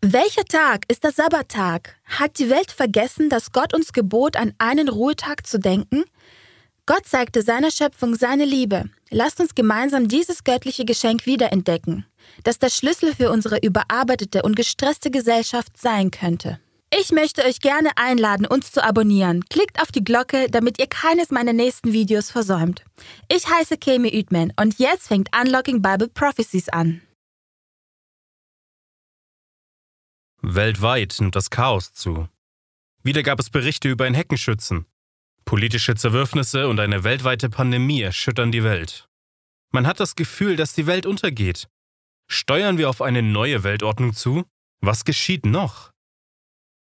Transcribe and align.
Welcher 0.00 0.44
Tag 0.44 0.84
ist 0.86 1.02
der 1.02 1.10
Sabbattag? 1.10 1.96
Hat 2.04 2.38
die 2.38 2.48
Welt 2.50 2.70
vergessen, 2.70 3.28
dass 3.28 3.50
Gott 3.50 3.74
uns 3.74 3.92
gebot, 3.92 4.36
an 4.36 4.54
einen 4.58 4.88
Ruhetag 4.88 5.44
zu 5.44 5.58
denken? 5.58 6.04
Gott 6.86 7.04
zeigte 7.04 7.42
seiner 7.42 7.72
Schöpfung 7.72 8.14
seine 8.14 8.44
Liebe. 8.44 8.84
Lasst 9.10 9.40
uns 9.40 9.56
gemeinsam 9.56 10.06
dieses 10.06 10.44
göttliche 10.44 10.84
Geschenk 10.84 11.26
wiederentdecken, 11.26 12.06
das 12.44 12.60
der 12.60 12.70
Schlüssel 12.70 13.12
für 13.12 13.32
unsere 13.32 13.58
überarbeitete 13.58 14.42
und 14.42 14.54
gestresste 14.54 15.10
Gesellschaft 15.10 15.76
sein 15.76 16.12
könnte. 16.12 16.60
Ich 16.96 17.10
möchte 17.10 17.44
euch 17.44 17.58
gerne 17.58 17.90
einladen, 17.96 18.46
uns 18.46 18.70
zu 18.70 18.84
abonnieren. 18.84 19.44
Klickt 19.50 19.82
auf 19.82 19.90
die 19.90 20.04
Glocke, 20.04 20.46
damit 20.48 20.78
ihr 20.78 20.86
keines 20.86 21.32
meiner 21.32 21.52
nächsten 21.52 21.92
Videos 21.92 22.30
versäumt. 22.30 22.84
Ich 23.28 23.48
heiße 23.48 23.76
Kemi 23.76 24.16
Üdman 24.16 24.52
und 24.60 24.78
jetzt 24.78 25.08
fängt 25.08 25.28
Unlocking 25.36 25.82
Bible 25.82 26.08
Prophecies 26.08 26.68
an. 26.68 27.02
Weltweit 30.40 31.16
nimmt 31.18 31.34
das 31.34 31.50
Chaos 31.50 31.92
zu. 31.92 32.28
Wieder 33.02 33.22
gab 33.22 33.40
es 33.40 33.50
Berichte 33.50 33.88
über 33.88 34.04
einen 34.04 34.14
Heckenschützen. 34.14 34.86
Politische 35.44 35.94
Zerwürfnisse 35.94 36.68
und 36.68 36.78
eine 36.78 37.04
weltweite 37.04 37.50
Pandemie 37.50 38.02
erschüttern 38.02 38.52
die 38.52 38.62
Welt. 38.62 39.08
Man 39.70 39.86
hat 39.86 39.98
das 39.98 40.14
Gefühl, 40.14 40.56
dass 40.56 40.74
die 40.74 40.86
Welt 40.86 41.06
untergeht. 41.06 41.68
Steuern 42.28 42.78
wir 42.78 42.88
auf 42.88 43.02
eine 43.02 43.22
neue 43.22 43.64
Weltordnung 43.64 44.14
zu? 44.14 44.44
Was 44.80 45.04
geschieht 45.04 45.44
noch? 45.44 45.90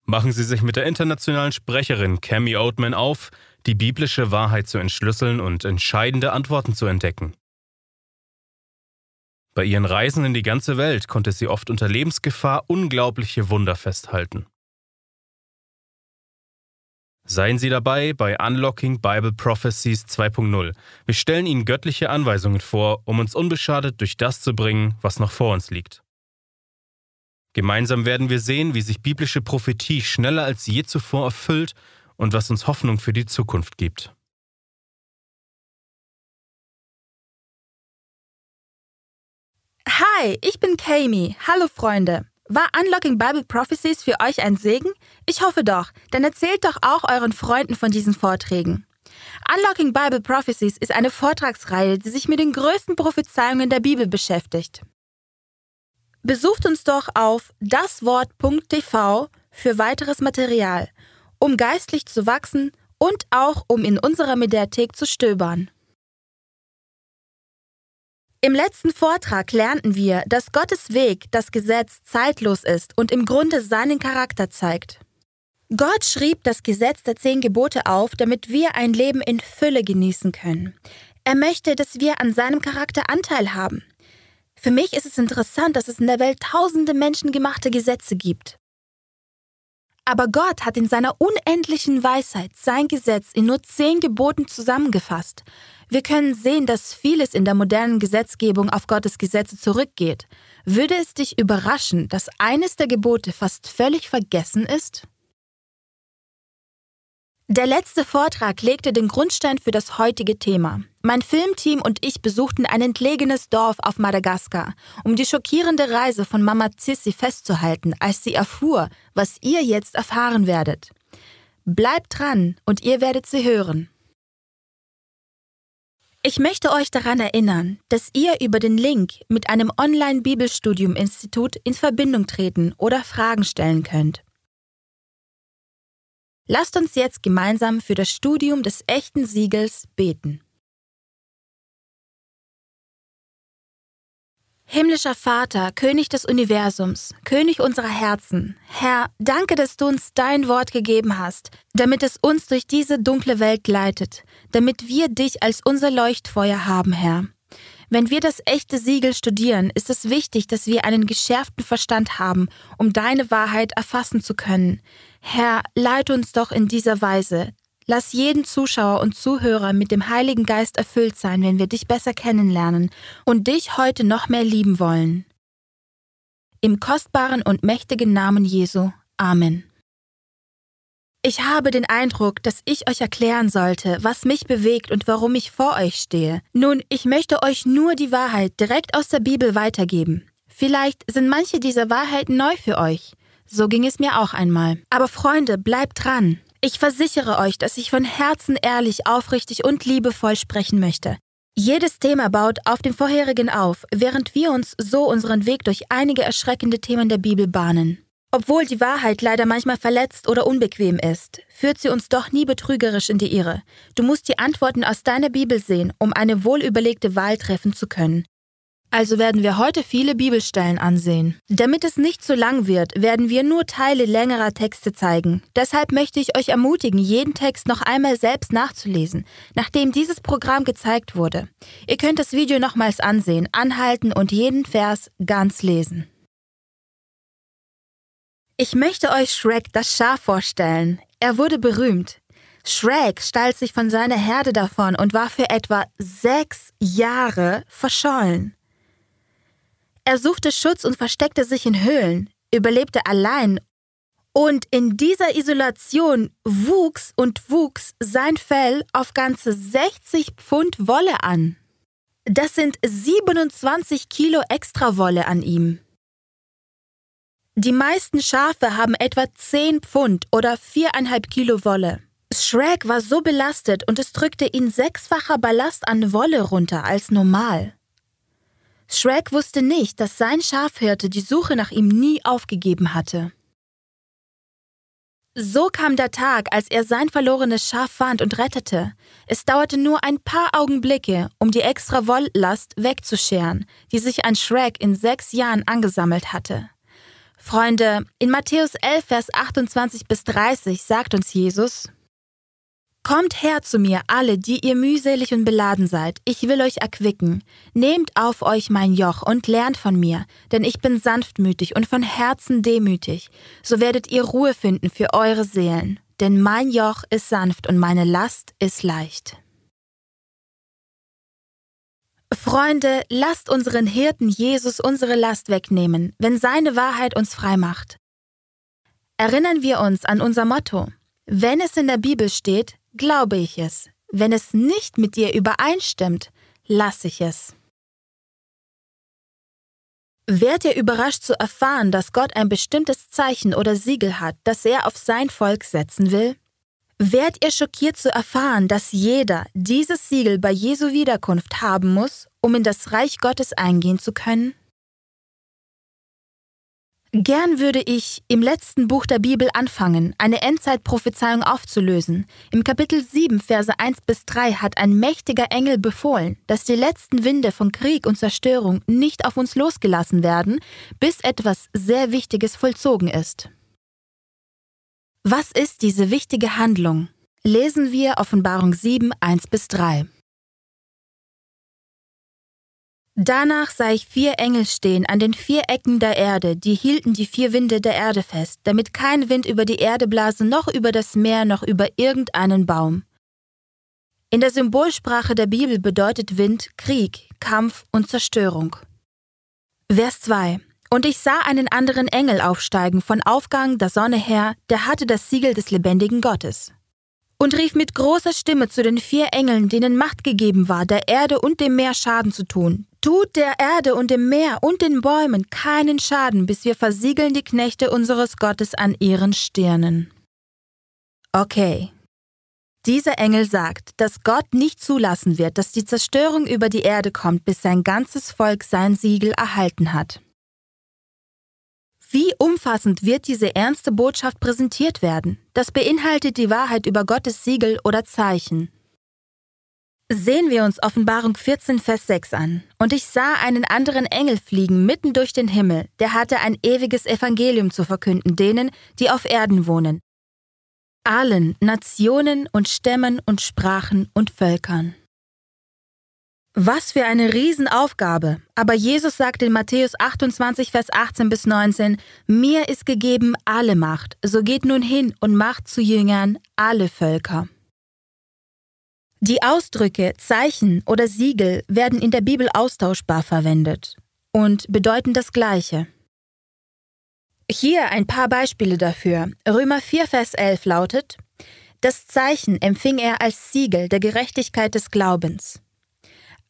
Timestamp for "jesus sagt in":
458.74-459.50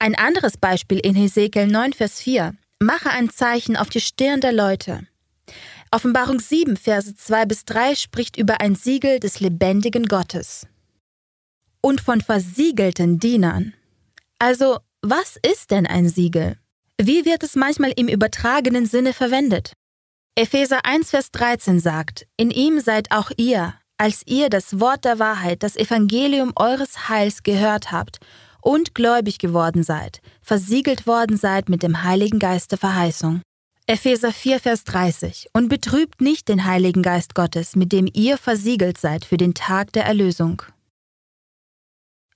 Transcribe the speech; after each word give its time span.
Ein 0.02 0.14
anderes 0.14 0.56
Beispiel 0.56 0.98
in 0.98 1.14
Hesekiel 1.14 1.66
9, 1.66 1.92
Vers 1.92 2.22
4. 2.22 2.54
Mache 2.82 3.10
ein 3.10 3.28
Zeichen 3.28 3.76
auf 3.76 3.90
die 3.90 4.00
Stirn 4.00 4.40
der 4.40 4.52
Leute. 4.52 5.06
Offenbarung 5.90 6.40
7, 6.40 6.78
Verse 6.78 7.14
2 7.14 7.44
bis 7.44 7.66
3 7.66 7.94
spricht 7.96 8.38
über 8.38 8.62
ein 8.62 8.76
Siegel 8.76 9.20
des 9.20 9.40
lebendigen 9.40 10.06
Gottes. 10.06 10.66
Und 11.82 12.00
von 12.00 12.22
versiegelten 12.22 13.18
Dienern. 13.18 13.74
Also, 14.38 14.78
was 15.02 15.36
ist 15.46 15.70
denn 15.70 15.86
ein 15.86 16.08
Siegel? 16.08 16.56
Wie 16.98 17.26
wird 17.26 17.42
es 17.42 17.54
manchmal 17.54 17.92
im 17.94 18.08
übertragenen 18.08 18.86
Sinne 18.86 19.12
verwendet? 19.12 19.74
Epheser 20.34 20.86
1, 20.86 21.10
Vers 21.10 21.30
13 21.32 21.78
sagt, 21.78 22.26
In 22.38 22.50
ihm 22.50 22.80
seid 22.80 23.10
auch 23.10 23.30
ihr, 23.36 23.74
als 23.98 24.22
ihr 24.24 24.48
das 24.48 24.80
Wort 24.80 25.04
der 25.04 25.18
Wahrheit, 25.18 25.62
das 25.62 25.76
Evangelium 25.76 26.54
eures 26.56 27.10
Heils 27.10 27.42
gehört 27.42 27.92
habt 27.92 28.18
und 28.60 28.94
gläubig 28.94 29.38
geworden 29.38 29.82
seid, 29.82 30.20
versiegelt 30.42 31.06
worden 31.06 31.36
seid 31.36 31.68
mit 31.68 31.82
dem 31.82 32.02
Heiligen 32.02 32.38
Geist 32.38 32.72
der 32.72 32.78
Verheißung. 32.78 33.42
Epheser 33.86 34.32
4, 34.32 34.60
Vers 34.60 34.84
30. 34.84 35.48
Und 35.52 35.68
betrübt 35.68 36.20
nicht 36.20 36.48
den 36.48 36.64
Heiligen 36.64 37.02
Geist 37.02 37.34
Gottes, 37.34 37.74
mit 37.74 37.92
dem 37.92 38.08
ihr 38.12 38.38
versiegelt 38.38 38.98
seid 38.98 39.24
für 39.24 39.36
den 39.36 39.54
Tag 39.54 39.92
der 39.92 40.04
Erlösung. 40.04 40.62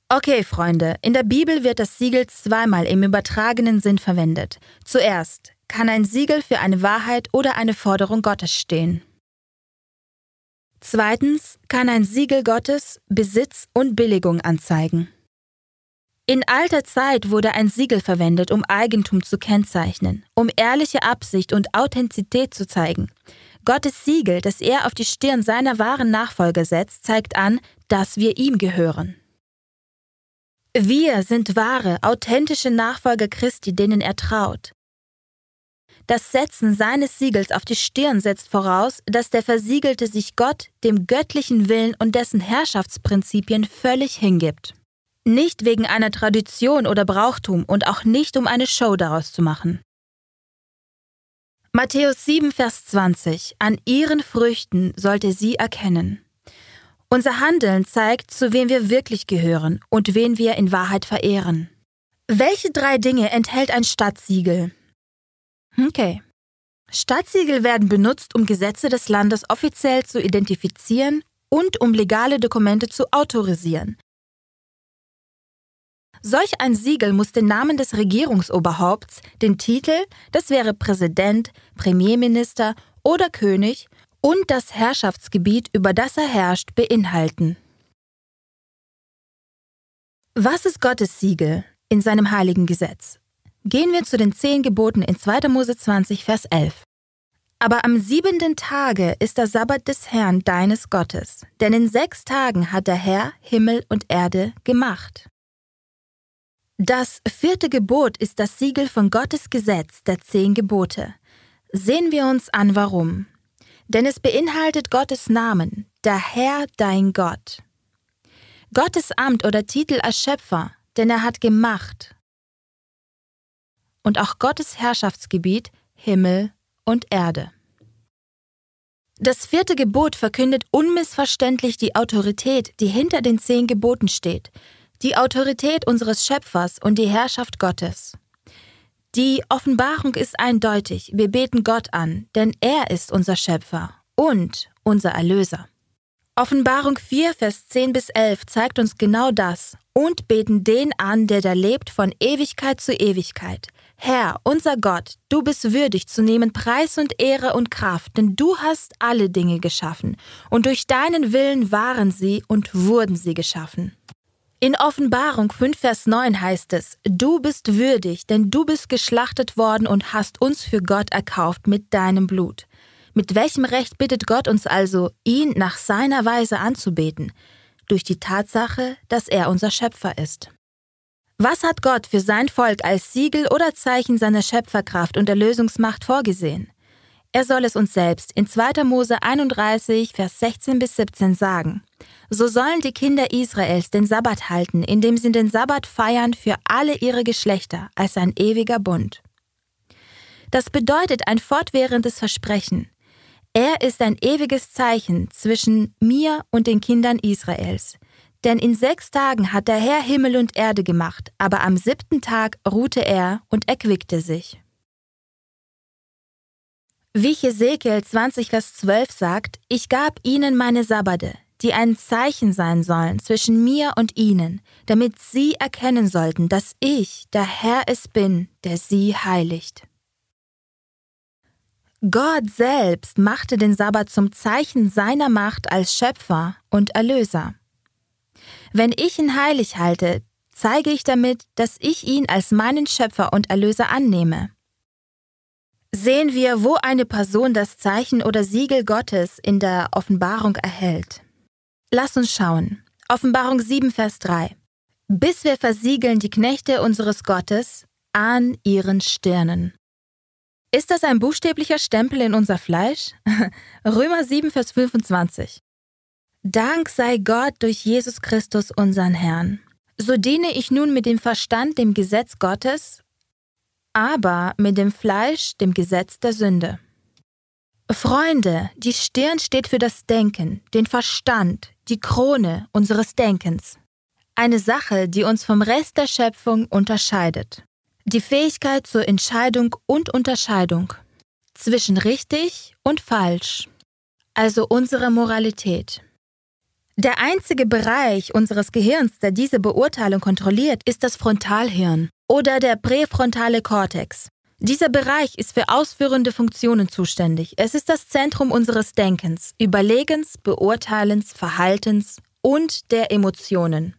Okay, 0.09 0.45
Freunde, 0.45 0.97
in 1.01 1.13
der 1.13 1.23
Bibel 1.23 1.65
wird 1.65 1.79
das 1.79 1.97
Siegel 1.97 2.27
zweimal 2.27 2.87
im 2.87 3.03
übertragenen 3.03 3.81
Sinn 3.81 3.99
verwendet. 3.99 4.59
Zuerst 4.85 5.53
kann 5.69 5.89
ein 5.89 6.05
Siegel 6.05 6.43
für 6.43 6.59
eine 6.59 6.83
Wahrheit 6.83 7.29
oder 7.33 7.57
eine 7.57 7.75
Forderung 7.75 8.21
Gottes 8.21 8.53
stehen. 8.53 9.03
Zweitens 10.81 11.59
kann 11.69 11.89
ein 11.89 12.05
Siegel 12.05 12.45
Gottes 12.45 13.01
Besitz 13.09 13.69
und 13.73 13.97
Billigung 13.97 14.43
anzeigen. 14.43 15.09
In 16.27 16.43
alter 16.47 16.85
Zeit 16.85 17.29
wurde 17.29 17.53
ein 17.53 17.69
Siegel 17.69 18.01
verwendet, 18.01 18.51
um 18.51 18.65
Eigentum 18.65 19.23
zu 19.23 19.37
kennzeichnen, 19.37 20.25
um 20.35 20.49
ehrliche 20.57 21.03
Absicht 21.03 21.53
und 21.53 21.75
Authentizität 21.75 22.55
zu 22.55 22.67
zeigen. 22.67 23.13
Gottes 23.67 24.07
Siegel, 24.07 24.41
das 24.41 24.63
er 24.63 24.87
auf 24.87 24.95
die 24.95 25.05
Stirn 25.05 25.43
seiner 25.43 25.79
wahren 25.79 26.11
Nachfolger 26.11 26.65
setzt, 26.65 27.05
zeigt 27.05 27.37
an, 27.37 27.61
dass 27.89 28.17
wir 28.17 28.39
ihm 28.39 28.57
gehören. 28.57 29.17
Wir 30.77 31.23
sind 31.25 31.57
wahre, 31.57 31.99
authentische 32.01 32.71
Nachfolger 32.71 33.29
Christi, 33.29 33.77
denen 33.77 34.01
er 34.01 34.17
traut. 34.17 34.73
Das 36.07 36.33
Setzen 36.33 36.75
seines 36.75 37.19
Siegels 37.19 37.53
auf 37.53 37.67
die 37.67 37.77
Stirn 37.77 38.21
setzt 38.21 38.49
voraus, 38.49 39.03
dass 39.05 39.29
der 39.29 39.43
Versiegelte 39.43 40.07
sich 40.07 40.37
Gott, 40.37 40.69
dem 40.85 41.07
göttlichen 41.07 41.69
Willen 41.69 41.95
und 41.99 42.15
dessen 42.15 42.41
Herrschaftsprinzipien 42.41 43.65
völlig 43.65 44.17
hingibt. 44.17 44.75
Nicht 45.27 45.65
wegen 45.65 45.87
einer 45.87 46.11
Tradition 46.11 46.87
oder 46.87 47.07
Brauchtum 47.07 47.65
und 47.65 47.87
auch 47.87 48.05
nicht 48.05 48.37
um 48.37 48.47
eine 48.47 48.67
Show 48.67 48.97
daraus 48.97 49.33
zu 49.33 49.41
machen. 49.41 49.81
Matthäus 51.73 52.25
7, 52.25 52.53
Vers 52.53 52.85
20. 52.87 53.57
An 53.59 53.81
ihren 53.85 54.23
Früchten 54.23 54.93
sollt 54.97 55.25
ihr 55.25 55.33
sie 55.33 55.57
erkennen. 55.57 56.25
Unser 57.09 57.41
Handeln 57.41 57.85
zeigt, 57.85 58.31
zu 58.31 58.53
wem 58.53 58.69
wir 58.69 58.91
wirklich 58.91 59.27
gehören 59.27 59.81
und 59.89 60.15
wen 60.15 60.37
wir 60.37 60.57
in 60.57 60.73
Wahrheit 60.73 61.05
verehren. 61.05 61.71
Welche 62.29 62.71
drei 62.71 62.99
Dinge 62.99 63.31
enthält 63.31 63.71
ein 63.71 63.85
Stadtsiegel? 63.85 64.73
Okay. 65.87 66.23
Stadtsiegel 66.91 67.65
werden 67.65 67.89
benutzt, 67.89 68.35
um 68.35 68.47
Gesetze 68.47 68.89
des 68.89 69.09
Landes 69.09 69.43
offiziell 69.49 70.05
zu 70.05 70.21
identifizieren 70.21 71.23
und 71.49 71.81
um 71.81 71.93
legale 71.93 72.39
Dokumente 72.39 72.89
zu 72.89 73.07
autorisieren. 73.11 73.97
Solch 76.27 76.53
ein 76.59 76.75
Siegel 76.75 77.13
muss 77.13 77.33
den 77.33 77.45
Namen 77.45 77.77
des 77.77 77.99
Regierungsoberhaupts, 77.99 79.21
den 79.43 79.59
Titel, 79.59 80.07
das 80.33 80.49
wäre 80.49 80.73
Präsident, 80.73 81.51
Premierminister 81.77 82.75
oder 83.03 83.29
König, 83.29 83.89
und 84.23 84.39
das 84.47 84.75
Herrschaftsgebiet, 84.75 85.69
über 85.75 85.93
das 85.93 86.17
er 86.17 86.27
herrscht, 86.27 86.75
beinhalten. 86.75 87.59
Was 90.35 90.65
ist 90.65 90.81
Gottes 90.81 91.21
Siegel 91.21 91.63
in 91.91 92.01
seinem 92.01 92.31
heiligen 92.31 92.65
Gesetz? 92.65 93.19
Gehen 93.67 93.93
wir 93.93 94.05
zu 94.05 94.17
den 94.17 94.33
zehn 94.33 94.63
Geboten 94.63 95.03
in 95.03 95.19
2. 95.19 95.49
Mose 95.49 95.77
20, 95.77 96.25
Vers 96.25 96.47
11. 96.47 96.85
Aber 97.59 97.85
am 97.85 98.01
siebenten 98.01 98.57
Tage 98.57 99.15
ist 99.19 99.37
der 99.37 99.47
Sabbat 99.47 99.87
des 99.89 100.11
Herrn 100.11 100.41
deines 100.41 100.89
Gottes, 100.89 101.45
denn 101.61 101.75
in 101.75 101.87
sechs 101.87 102.25
Tagen 102.25 102.73
hat 102.73 102.87
der 102.87 102.97
Herr 102.97 103.35
Himmel 103.43 103.85
und 103.91 104.07
Erde 104.09 104.55
gemacht. 104.65 105.29
Das 106.79 107.21
vierte 107.29 107.69
Gebot 107.69 108.17
ist 108.17 108.41
das 108.41 108.59
Siegel 108.59 108.89
von 108.89 109.09
Gottes 109.09 109.49
Gesetz 109.49 110.03
der 110.03 110.19
zehn 110.19 110.55
Gebote. 110.55 111.15
Sehen 111.73 112.11
wir 112.11 112.27
uns 112.27 112.49
an, 112.49 112.75
warum. 112.75 113.27
Denn 113.87 114.07
es 114.07 114.19
beinhaltet 114.19 114.91
Gottes 114.91 115.29
Namen, 115.29 115.87
der 116.03 116.19
Herr 116.19 116.67
dein 116.77 117.13
Gott. 117.13 117.63
Gottes 118.73 119.13
Amt 119.13 119.47
oder 119.47 119.67
Titel 119.67 120.01
als 120.03 120.21
Schöpfer, 120.21 120.73
denn 120.97 121.11
er 121.11 121.23
hat 121.23 121.41
gemacht. 121.41 122.17
Und 124.03 124.19
auch 124.19 124.41
Gottes 124.41 124.79
Herrschaftsgebiet, 124.79 125.71
Himmel 125.95 126.53
und 126.85 127.07
Erde. 127.11 127.53
Das 129.19 129.47
vierte 129.47 129.77
Gebot 129.77 130.17
verkündet 130.17 130.65
unmissverständlich 130.73 131.77
die 131.77 131.95
Autorität, 131.95 132.75
die 132.81 132.89
hinter 132.89 133.23
den 133.23 133.39
zehn 133.39 133.69
Geboten 133.69 134.09
steht, 134.09 134.51
die 135.05 135.17
Autorität 135.17 135.87
unseres 135.87 136.25
Schöpfers 136.27 136.79
und 136.83 136.99
die 136.99 137.07
Herrschaft 137.07 137.59
Gottes. 137.59 138.15
Die 139.15 139.45
Offenbarung 139.49 140.15
ist 140.15 140.41
eindeutig, 140.41 141.13
wir 141.15 141.29
beten 141.29 141.63
Gott 141.63 141.89
an, 141.93 142.27
denn 142.35 142.53
er 142.61 142.91
ist 142.91 143.13
unser 143.13 143.37
Schöpfer 143.37 143.95
und 144.17 144.71
unser 144.83 145.11
Erlöser. 145.11 145.69
Offenbarung 146.37 146.99
4, 146.99 147.35
Vers 147.35 147.69
10 147.69 147.93
bis 147.93 148.09
11 148.09 148.47
zeigt 148.47 148.81
uns 148.81 148.97
genau 148.97 149.31
das 149.31 149.77
und 149.93 150.27
beten 150.27 150.65
den 150.65 150.91
an, 150.99 151.29
der 151.29 151.43
da 151.43 151.53
lebt 151.53 151.91
von 151.91 152.13
Ewigkeit 152.19 152.81
zu 152.81 152.93
Ewigkeit. 152.93 153.69
Herr, 153.97 154.41
unser 154.43 154.77
Gott, 154.77 155.15
du 155.29 155.43
bist 155.43 155.73
würdig 155.73 156.09
zu 156.09 156.23
nehmen 156.23 156.53
Preis 156.53 156.99
und 156.99 157.21
Ehre 157.23 157.53
und 157.53 157.71
Kraft, 157.71 158.17
denn 158.17 158.35
du 158.35 158.57
hast 158.57 158.95
alle 158.99 159.31
Dinge 159.31 159.61
geschaffen, 159.61 160.17
und 160.51 160.67
durch 160.67 160.89
deinen 160.89 161.33
Willen 161.33 161.71
waren 161.71 162.11
sie 162.11 162.43
und 162.49 162.75
wurden 162.75 163.15
sie 163.15 163.35
geschaffen. 163.35 163.97
In 164.65 164.77
Offenbarung 164.77 165.53
5, 165.53 165.79
Vers 165.79 166.07
9 166.07 166.41
heißt 166.41 166.73
es, 166.73 166.97
Du 167.05 167.39
bist 167.39 167.75
würdig, 167.77 168.27
denn 168.27 168.51
du 168.51 168.65
bist 168.65 168.89
geschlachtet 168.89 169.59
worden 169.59 169.87
und 169.87 170.15
hast 170.15 170.41
uns 170.41 170.63
für 170.63 170.81
Gott 170.81 171.13
erkauft 171.13 171.67
mit 171.67 171.93
deinem 171.93 172.27
Blut. 172.27 172.65
Mit 173.13 173.35
welchem 173.35 173.67
Recht 173.67 173.99
bittet 173.99 174.27
Gott 174.27 174.49
uns 174.49 174.67
also, 174.67 175.11
ihn 175.23 175.51
nach 175.51 175.77
seiner 175.77 176.25
Weise 176.25 176.61
anzubeten? 176.61 177.33
Durch 177.89 178.05
die 178.05 178.19
Tatsache, 178.19 178.97
dass 179.11 179.29
er 179.29 179.51
unser 179.51 179.71
Schöpfer 179.71 180.17
ist. 180.17 180.49
Was 181.37 181.63
hat 181.63 181.83
Gott 181.83 182.07
für 182.07 182.21
sein 182.21 182.49
Volk 182.49 182.87
als 182.87 183.13
Siegel 183.13 183.47
oder 183.49 183.75
Zeichen 183.75 184.17
seiner 184.17 184.41
Schöpferkraft 184.41 185.19
und 185.19 185.29
Erlösungsmacht 185.29 186.05
vorgesehen? 186.07 186.71
Er 187.37 187.45
soll 187.45 187.65
es 187.65 187.75
uns 187.75 187.93
selbst 187.93 188.31
in 188.37 188.47
2. 188.47 188.85
Mose 188.85 189.21
31, 189.21 190.13
Vers 190.13 190.39
16 190.39 190.79
bis 190.79 190.95
17 190.95 191.35
sagen. 191.35 191.83
So 192.31 192.47
sollen 192.47 192.81
die 192.81 192.93
Kinder 192.93 193.33
Israels 193.33 193.91
den 193.91 194.07
Sabbat 194.07 194.51
halten, 194.51 194.85
indem 194.85 195.17
sie 195.17 195.33
den 195.33 195.51
Sabbat 195.51 195.85
feiern 195.85 196.35
für 196.35 196.55
alle 196.63 196.95
ihre 196.99 197.25
Geschlechter 197.25 197.91
als 197.97 198.17
ein 198.17 198.35
ewiger 198.39 198.79
Bund. 198.79 199.21
Das 200.53 200.71
bedeutet 200.71 201.27
ein 201.27 201.41
fortwährendes 201.41 202.21
Versprechen. 202.21 202.89
Er 203.53 203.81
ist 203.81 204.01
ein 204.01 204.17
ewiges 204.21 204.73
Zeichen 204.73 205.29
zwischen 205.33 205.97
mir 205.99 206.45
und 206.53 206.69
den 206.69 206.81
Kindern 206.81 207.19
Israels. 207.19 207.99
Denn 208.45 208.61
in 208.61 208.77
sechs 208.77 209.11
Tagen 209.11 209.53
hat 209.53 209.67
der 209.67 209.79
Herr 209.79 210.03
Himmel 210.03 210.37
und 210.37 210.57
Erde 210.57 210.85
gemacht, 210.85 211.33
aber 211.39 211.63
am 211.65 211.79
siebten 211.79 212.21
Tag 212.21 212.59
ruhte 212.65 213.05
er 213.05 213.43
und 213.49 213.69
erquickte 213.69 214.21
sich. 214.21 214.61
Wie 217.17 217.33
Hesekiel 217.33 218.03
20, 218.03 218.51
Vers 218.51 218.75
12 218.75 219.13
sagt, 219.13 219.61
ich 219.69 219.89
gab 219.89 220.19
ihnen 220.25 220.57
meine 220.57 220.83
Sabbate, 220.83 221.35
die 221.63 221.73
ein 221.73 221.97
Zeichen 221.97 222.53
sein 222.53 222.83
sollen 222.83 223.21
zwischen 223.21 223.63
mir 223.63 223.93
und 223.95 224.17
ihnen, 224.17 224.61
damit 224.87 225.21
sie 225.21 225.55
erkennen 225.55 226.09
sollten, 226.09 226.49
dass 226.49 226.75
ich 226.81 227.27
der 227.33 227.45
Herr 227.47 227.83
es 227.87 228.09
bin, 228.09 228.49
der 228.65 228.79
sie 228.79 229.15
heiligt. 229.15 229.87
Gott 232.11 232.51
selbst 232.51 233.17
machte 233.17 233.59
den 233.59 233.77
Sabbat 233.77 234.11
zum 234.11 234.33
Zeichen 234.33 234.91
seiner 234.91 235.29
Macht 235.29 235.71
als 235.71 235.95
Schöpfer 235.95 236.57
und 236.69 236.97
Erlöser. 236.97 237.55
Wenn 238.73 238.91
ich 238.91 239.21
ihn 239.21 239.41
heilig 239.41 239.77
halte, 239.77 240.23
zeige 240.51 240.91
ich 240.91 241.05
damit, 241.05 241.45
dass 241.55 241.77
ich 241.79 242.09
ihn 242.09 242.29
als 242.29 242.51
meinen 242.51 242.89
Schöpfer 242.89 243.33
und 243.33 243.51
Erlöser 243.51 243.91
annehme. 243.91 244.54
Sehen 245.95 246.35
wir, 246.35 246.65
wo 246.65 246.75
eine 246.83 247.05
Person 247.05 247.55
das 247.55 247.77
Zeichen 247.79 248.21
oder 248.21 248.43
Siegel 248.43 248.85
Gottes 248.85 249.39
in 249.41 249.61
der 249.61 249.91
Offenbarung 249.93 250.57
erhält. 250.57 251.23
Lass 251.93 252.17
uns 252.17 252.33
schauen. 252.33 252.83
Offenbarung 253.09 253.61
7, 253.61 253.93
Vers 253.93 254.19
3. 254.19 254.57
Bis 255.07 255.45
wir 255.45 255.57
versiegeln 255.57 256.19
die 256.19 256.31
Knechte 256.31 256.83
unseres 256.83 257.23
Gottes 257.23 257.85
an 258.13 258.57
ihren 258.65 259.01
Stirnen. 259.01 259.73
Ist 260.75 260.91
das 260.91 261.05
ein 261.05 261.21
buchstäblicher 261.21 261.79
Stempel 261.79 262.23
in 262.23 262.35
unser 262.35 262.59
Fleisch? 262.59 263.13
Römer 263.87 264.25
7, 264.25 264.51
Vers 264.51 264.73
25. 264.73 265.61
Dank 266.43 266.89
sei 266.89 267.19
Gott 267.19 267.55
durch 267.61 267.85
Jesus 267.85 268.21
Christus, 268.21 268.73
unseren 268.73 269.15
Herrn. 269.15 269.61
So 269.97 270.17
diene 270.17 270.57
ich 270.57 270.73
nun 270.73 270.93
mit 270.93 271.07
dem 271.07 271.21
Verstand 271.21 271.79
dem 271.79 271.95
Gesetz 271.95 272.41
Gottes, 272.41 273.04
aber 273.95 274.53
mit 274.59 274.77
dem 274.77 274.93
Fleisch 274.93 275.57
dem 275.57 275.73
Gesetz 275.73 276.19
der 276.19 276.35
Sünde. 276.35 276.79
Freunde, 277.91 278.71
die 278.77 278.93
Stirn 278.93 279.39
steht 279.39 279.69
für 279.69 279.79
das 279.79 280.05
Denken, 280.05 280.61
den 280.75 280.87
Verstand, 280.87 281.71
die 281.89 282.01
Krone 282.01 282.69
unseres 282.73 283.15
Denkens. 283.15 283.79
Eine 284.35 284.59
Sache, 284.59 285.09
die 285.09 285.23
uns 285.23 285.45
vom 285.45 285.63
Rest 285.63 285.97
der 285.97 286.09
Schöpfung 286.09 286.67
unterscheidet. 286.67 287.63
Die 288.05 288.21
Fähigkeit 288.21 288.87
zur 288.87 289.07
Entscheidung 289.07 289.77
und 289.87 290.13
Unterscheidung 290.13 290.93
zwischen 291.55 291.97
richtig 291.97 292.75
und 292.83 293.01
falsch. 293.01 293.69
Also 294.35 294.67
unsere 294.69 295.11
Moralität. 295.11 296.03
Der 296.97 297.19
einzige 297.19 297.67
Bereich 297.67 298.35
unseres 298.35 298.73
Gehirns, 298.73 299.19
der 299.21 299.31
diese 299.31 299.61
Beurteilung 299.61 300.21
kontrolliert, 300.21 300.83
ist 300.85 301.05
das 301.05 301.17
Frontalhirn 301.17 302.11
oder 302.29 302.61
der 302.61 302.77
präfrontale 302.77 303.63
Kortex. 303.63 304.29
Dieser 304.59 304.89
Bereich 304.89 305.37
ist 305.37 305.53
für 305.53 305.69
ausführende 305.69 306.33
Funktionen 306.33 306.89
zuständig. 306.89 307.55
Es 307.57 307.75
ist 307.75 307.89
das 307.89 308.09
Zentrum 308.09 308.51
unseres 308.51 308.93
Denkens, 308.93 309.55
Überlegens, 309.59 310.39
Beurteilens, 310.39 311.33
Verhaltens 311.33 312.23
und 312.41 312.91
der 312.93 313.13
Emotionen. 313.13 313.95